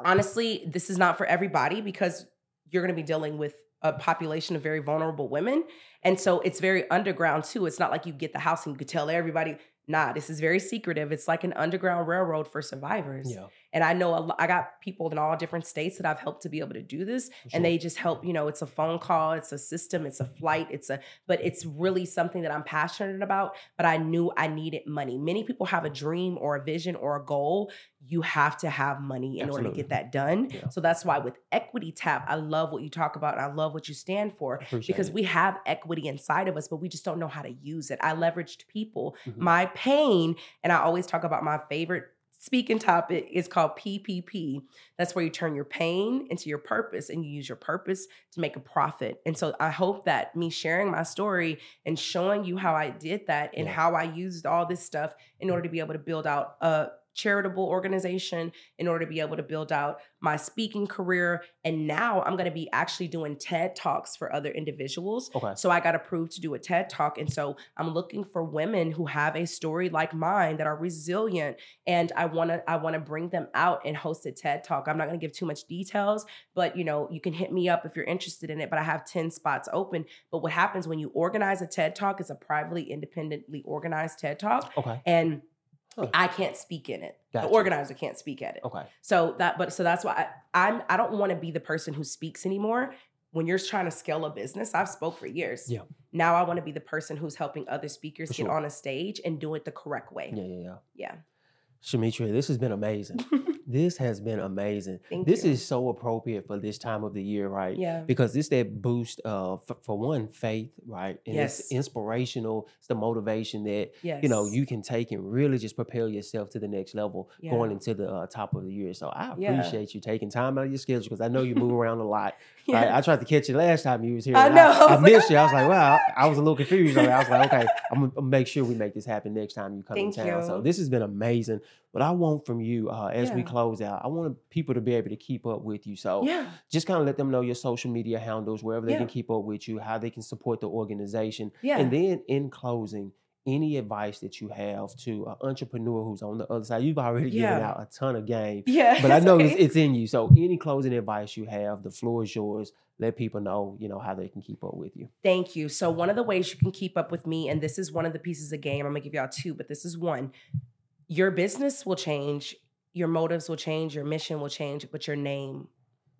[0.04, 2.26] honestly, this is not for everybody because
[2.70, 5.64] you're going to be dealing with a population of very vulnerable women.
[6.02, 7.66] And so, it's very underground too.
[7.66, 9.56] It's not like you get the house and you could tell everybody.
[9.88, 11.10] Nah, this is very secretive.
[11.12, 13.32] It's like an underground railroad for survivors.
[13.32, 16.42] yeah, And I know a I got people in all different states that I've helped
[16.42, 18.24] to be able to do this, for and they just help.
[18.24, 21.00] You know, it's a phone call, it's a system, it's a flight, it's a.
[21.26, 23.56] But it's really something that I'm passionate about.
[23.76, 25.18] But I knew I needed money.
[25.18, 27.70] Many people have a dream or a vision or a goal.
[28.06, 30.50] You have to have money in order to get that done.
[30.50, 30.68] Yeah.
[30.68, 33.74] So that's why with Equity Tap, I love what you talk about, and I love
[33.74, 35.14] what you stand for because it.
[35.14, 37.98] we have equity inside of us, but we just don't know how to use it.
[38.02, 39.16] I leveraged people.
[39.26, 39.38] Mhm.
[39.38, 42.04] My pain, and I always talk about my favorite
[42.38, 44.62] speaking topic is called PPP.
[44.96, 48.40] That's where you turn your pain into your purpose and you use your purpose to
[48.40, 49.20] make a profit.
[49.26, 53.26] And so I hope that me sharing my story and showing you how I did
[53.26, 53.72] that and Yeah.
[53.72, 56.88] how I used all this stuff in order to be able to build out a
[57.18, 62.22] charitable organization in order to be able to build out my speaking career and now
[62.22, 65.52] I'm going to be actually doing TED Talks for other individuals Okay.
[65.56, 67.18] so I got approved to do a TED talk.
[67.18, 71.56] And so I'm looking for women who have a story like mine that are resilient.
[71.86, 74.86] And I wanna I wanna bring them out and host a TED talk.
[74.88, 77.84] I'm not gonna give too much details, but you know, you can hit me up
[77.84, 78.70] if you're interested in it.
[78.70, 80.04] But I have 10 spots open.
[80.30, 84.38] But what happens when you organize a TED talk is a privately independently organized TED
[84.38, 84.72] talk.
[84.76, 85.00] Okay.
[85.04, 85.42] And
[85.98, 86.06] Huh.
[86.14, 87.18] I can't speak in it.
[87.32, 87.48] Gotcha.
[87.48, 88.62] The organizer can't speak at it.
[88.64, 88.82] Okay.
[89.02, 90.82] So that, but so that's why I, I'm.
[90.88, 92.94] I don't want to be the person who speaks anymore.
[93.32, 95.70] When you're trying to scale a business, I've spoke for years.
[95.70, 95.80] Yeah.
[96.12, 98.52] Now I want to be the person who's helping other speakers For get sure.
[98.52, 100.32] on a stage and do it the correct way.
[100.34, 100.74] Yeah, yeah, yeah.
[100.94, 101.14] Yeah.
[101.82, 103.20] Shametria, this has been amazing.
[103.66, 104.98] this has been amazing.
[105.10, 105.52] Thank this you.
[105.52, 107.76] is so appropriate for this time of the year, right?
[107.76, 108.00] Yeah.
[108.00, 111.18] Because this that boost of f- for one faith, right?
[111.26, 111.60] And Yes.
[111.60, 112.66] it's inspirational.
[112.78, 114.22] It's the motivation that Yes.
[114.22, 117.50] you know you can take and really just propel yourself to the next level Yeah.
[117.52, 118.92] going into the uh, top of the year.
[118.94, 119.52] So I Yeah.
[119.52, 122.04] appreciate you taking time out of your schedule because I know you move around a
[122.08, 122.34] lot.
[122.66, 122.74] Yes.
[122.74, 122.92] Right?
[122.94, 124.36] I tried to catch you last time you was here.
[124.36, 124.62] I know.
[124.62, 125.36] I, I was like, missed you.
[125.36, 126.98] I was like, wow, I was a little confused.
[126.98, 129.82] I was like, okay, I'm gonna make sure we make this happen next time you
[129.82, 130.42] come Thank in town.
[130.44, 130.62] So you.
[130.62, 131.60] this has been amazing.
[131.92, 134.94] What I want from you uh, as we close out, I want people to be
[134.94, 135.96] able to keep up with you.
[135.96, 136.46] So Yeah.
[136.70, 138.98] just kind of let them know your social media handles, wherever they Yeah.
[138.98, 141.50] can keep up with you, how they can support the organization.
[141.62, 141.78] Yeah.
[141.78, 143.12] And then in closing,
[143.46, 146.82] any advice that you have to an entrepreneur who's on the other side?
[146.82, 148.98] You've already given out a ton of game, Yeah.
[149.02, 149.46] but I know okay.
[149.52, 150.06] it's, it's in you.
[150.06, 152.72] So any closing advice you have, the floor is yours.
[152.98, 155.08] Let people know, you know, how they can keep up with you.
[155.22, 155.68] Thank you.
[155.70, 158.04] So one of the ways you can keep up with me, and this is one
[158.04, 158.84] of the pieces of game.
[158.84, 160.32] I'm gonna give y'all two, but this is one.
[161.08, 162.54] Your business will change,
[162.92, 165.68] your motives will change, your mission will change, but your name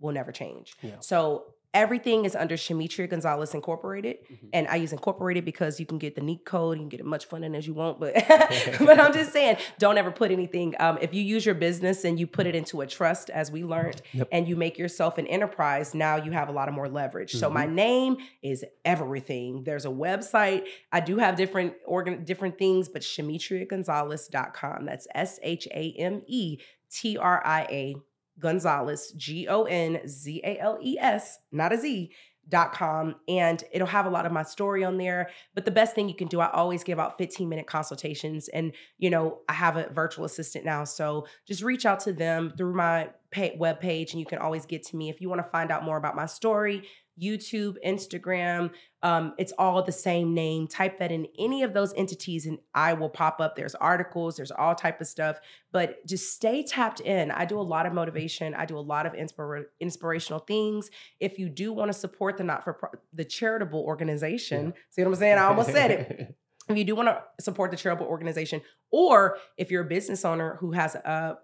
[0.01, 0.75] will never change.
[0.83, 0.97] Yeah.
[1.01, 4.17] So everything is under Shametria Gonzales Incorporated.
[4.31, 4.49] Mhm.
[4.53, 7.07] And I use incorporated because you can get the neat code, you can get it
[7.07, 8.01] much funding as you want.
[8.01, 8.15] But
[8.81, 10.75] but I'm just saying, don't ever put anything.
[10.81, 13.65] Um, if you use your business and you put it into a trust, as we
[13.65, 14.29] learned, Yep.
[14.33, 17.33] and you make yourself an enterprise, now you have a lot of more leverage.
[17.33, 19.65] So my name is everything.
[19.65, 20.65] There's a website.
[20.91, 24.85] I do have different organ different things, but ShametriaGonzales.com.
[24.87, 26.59] That's S-H-A-M-E
[26.91, 27.97] T-R-I-A
[28.39, 32.13] Gonzales, G O N Z A L E S, not a Z.
[32.51, 35.29] Dot com and it'll have a lot of my story on there.
[35.55, 38.49] But the best thing you can do, I always give out 15 minute consultations.
[38.49, 40.85] And, you know, I have a virtual assistant now.
[40.85, 44.65] So just reach out to them through my pay- web page and you can always
[44.65, 45.11] get to me.
[45.11, 46.89] If you want to find out more about my story,
[47.21, 48.71] YouTube, Instagram,
[49.03, 50.67] um, it's all the same name.
[50.67, 53.57] Type that in any of those entities and I will pop up.
[53.57, 55.39] There's articles, there's all type of stuff
[55.73, 57.31] but just stay tapped in.
[57.31, 58.55] I do a lot of motivation.
[58.55, 60.91] I do a lot of inspira- inspirational things.
[61.21, 65.09] If you do want to support the not for pro- the charitable organization, see what
[65.09, 65.39] I'm saying?
[65.39, 66.37] I almost said it.
[66.71, 68.61] If you do want to support the charitable organization,
[68.91, 71.39] or if you're a business owner who has a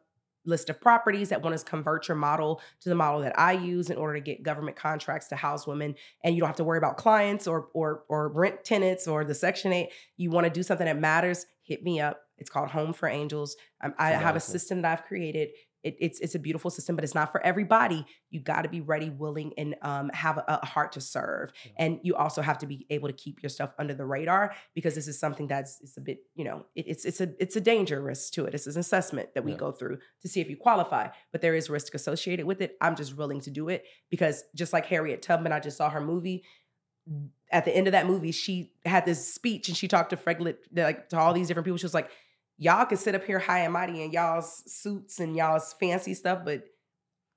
[0.44, 3.90] list of properties that want to convert your model to the model that I use
[3.90, 6.78] in order to get government contracts to house women, and you don't have to worry
[6.78, 9.90] about clients or or or rent tenants or the Section Eight.
[10.16, 11.46] You want to do something that matters?
[11.62, 12.20] Hit me up.
[12.38, 13.56] It's called Home for Angels.
[13.82, 15.50] Um, I have a system that I've created.
[15.84, 18.04] It, it's it's a beautiful system, but it's not for everybody.
[18.30, 21.52] You got to be ready, willing, and um, have a, a heart to serve.
[21.64, 21.72] Yeah.
[21.78, 24.94] And you also have to be able to keep your stuff under the radar because
[24.94, 27.60] this is something that's it's a bit you know it, it's it's a it's a
[27.60, 28.54] danger risk to it.
[28.54, 29.58] It's an assessment that we Yeah.
[29.58, 32.76] go through to see if you qualify, but there is risk associated with it.
[32.80, 36.00] I'm just willing to do it because just like Harriet Tubman, I just saw her
[36.00, 36.44] movie
[37.52, 40.56] at the end of that movie, she had this speech and she talked to Freglet,
[40.74, 41.76] like to all these different people.
[41.76, 42.10] She was like,
[42.56, 46.40] Y'all can sit up here high and mighty in y'all's suits and y'all's fancy stuff,
[46.44, 46.64] but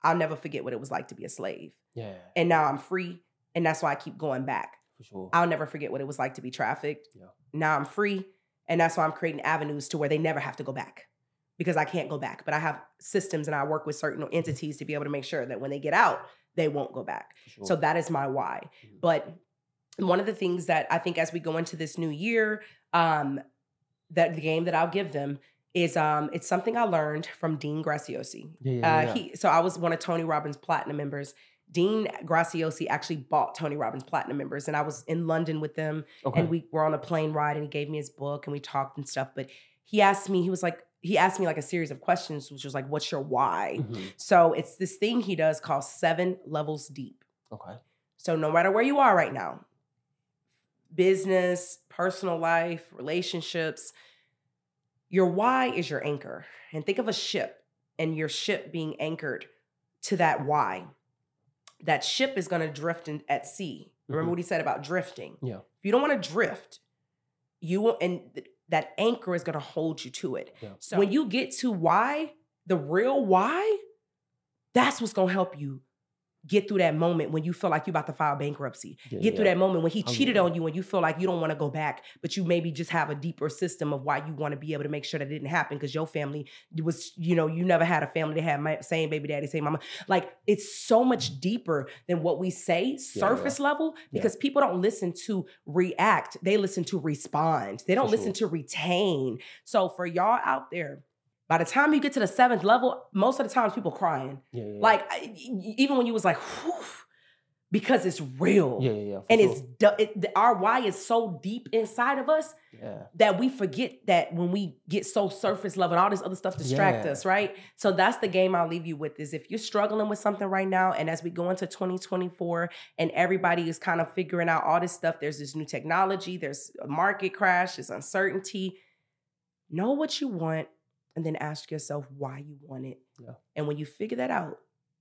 [0.02, 1.72] I'll never forget what it was like to be a slave.
[1.94, 3.20] yeah, And now I'm free.
[3.54, 4.74] And that's why I keep going back.
[4.98, 5.30] for sure.
[5.32, 7.08] I'll never forget what it was like to be trafficked.
[7.14, 7.26] Yeah.
[7.52, 8.26] Now I'm free.
[8.68, 11.06] And that's why I'm creating avenues to where they never have to go back
[11.56, 12.44] because I can't go back.
[12.44, 15.24] But I have systems and I work with certain entities to be able to make
[15.24, 16.20] sure that when they get out,
[16.54, 17.32] they won't go back.
[17.46, 17.64] sure.
[17.66, 18.68] So that is my why.
[18.84, 19.00] Mhm.
[19.00, 19.32] But
[19.98, 22.62] one of the things that I think as we go into this new year,
[22.92, 23.40] um,
[24.10, 25.38] that the game that I'll give them
[25.74, 28.50] is um, it's something I learned from Dean Graciosi.
[28.62, 29.14] yeah, yeah, Uh, yeah.
[29.14, 31.34] he so I was one of Tony Robbins platinum members.
[31.70, 36.06] Dean Graciosi actually bought Tony Robbins platinum members, and I was in London with them,
[36.24, 36.40] okay.
[36.40, 38.60] and we were on a plane ride, and he gave me his book, and we
[38.60, 39.28] talked and stuff.
[39.34, 39.50] But
[39.84, 42.64] he asked me, he was like, he asked me like a series of questions, which
[42.64, 44.12] was like, "What's your why?" Mhm.
[44.16, 47.22] So it's this thing he does called Seven Levels Deep.
[47.52, 47.74] Okay.
[48.16, 49.60] So no matter where you are right now,
[50.94, 53.92] business, personal life, relationships,
[55.08, 56.46] your why is your anchor.
[56.72, 57.62] And think of a ship
[57.98, 59.46] and your ship being anchored
[60.02, 60.86] to that why.
[61.84, 63.92] That ship is going to drift in, at sea.
[64.08, 64.30] Remember Mhm.
[64.30, 65.36] what he said about drifting?
[65.42, 65.58] Yeah.
[65.58, 66.80] If you don't want to drift,
[67.60, 70.54] you will, and th- that anchor is going to hold you to it.
[70.60, 70.70] Yeah.
[70.78, 72.34] So when you get to why,
[72.66, 73.78] the real why,
[74.74, 75.80] that's what's going to help you
[76.46, 78.98] get through that moment when you feel like you're about to file bankruptcy.
[79.10, 79.52] Yeah, get through yeah.
[79.52, 80.42] that moment when he Oh, cheated yeah.
[80.42, 82.70] on you and you feel like you don't want to go back, but you maybe
[82.70, 85.18] just have a deeper system of why you want to be able to make sure
[85.18, 86.48] that it didn't happen because your family
[86.82, 89.64] was, you know, you never had a family that had my same baby daddy, same
[89.64, 89.80] mama.
[90.06, 95.12] Like it's so much deeper than what we say, surface level, because people don't listen
[95.26, 97.82] to react, they listen to respond.
[97.86, 99.38] They don't For listen to retain.
[99.64, 101.02] So for y'all out there,
[101.48, 104.40] by the time you get to the seventh level, most of the times people crying.
[104.52, 104.80] Yeah, yeah.
[104.80, 105.32] Like I-
[105.78, 106.72] even when you was like, whew,
[107.70, 108.78] because it's real.
[108.80, 109.20] Yeah, yeah, yeah.
[109.28, 109.50] and sure.
[109.98, 113.02] it's it, the- our why is so deep inside of us yeah.
[113.16, 116.56] that we forget that when we get so surface level and all this other stuff
[116.56, 117.12] distract Yeah.
[117.12, 117.56] us, right?
[117.76, 120.68] So that's the game I'll leave you with is if you're struggling with something right
[120.68, 124.80] now and as we go into 2024 and everybody is kind of figuring out all
[124.80, 128.78] this stuff, there's this new technology, there's a market crash, there's uncertainty.
[129.70, 130.68] Know what you want
[131.18, 133.00] and then ask yourself why you want it.
[133.18, 133.32] Yeah.
[133.56, 134.56] And when you figure that out,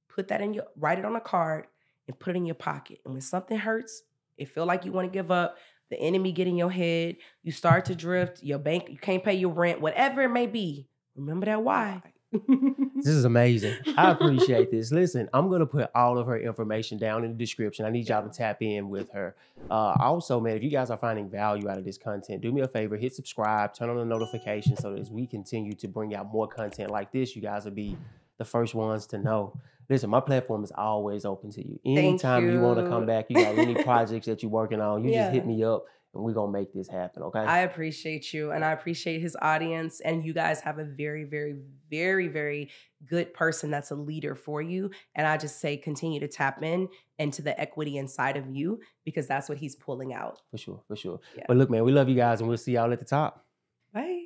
[0.09, 1.67] put that in your write it on a card
[2.07, 3.01] and put it in your pocket.
[3.05, 4.01] And when something hurts,
[4.35, 5.59] it feel like you want to give up,
[5.91, 9.35] the enemy get in your head, you start to drift, your bank, you can't pay
[9.35, 10.89] your rent, whatever it may be.
[11.15, 12.01] Remember that why.
[12.97, 13.75] This is amazing.
[13.95, 14.91] I appreciate this.
[14.91, 17.85] Listen, I'm gonna put all of her information down in the description.
[17.85, 19.35] I need y'all to tap in with her.
[19.69, 22.61] Uh, also, man, if you guys are finding value out of this content, do me
[22.61, 26.15] a favor, hit subscribe, turn on the notifications so that as we continue to bring
[26.15, 27.97] out more content like this, you guys will be
[28.37, 29.53] the first ones to know.
[29.89, 31.79] Listen, my platform is always open to you.
[31.85, 35.03] Thank Anytime you, want to come back, you got any projects that you're working on,
[35.03, 35.85] you just hit me up
[36.17, 37.23] and we're gonna make this happen.
[37.23, 37.39] Okay.
[37.39, 39.99] I appreciate you and I appreciate his audience.
[40.01, 41.55] And you guys have a very, very,
[41.89, 42.69] very, very
[43.07, 44.91] good person that's a leader for you.
[45.15, 49.27] And I just say continue to tap in into the equity inside of you because
[49.27, 50.41] that's what he's pulling out.
[50.51, 51.19] for sure, for sure.
[51.37, 51.45] Yeah.
[51.47, 53.45] But look, man, we love you guys and we'll see y'all at the top.
[53.93, 54.25] Bye.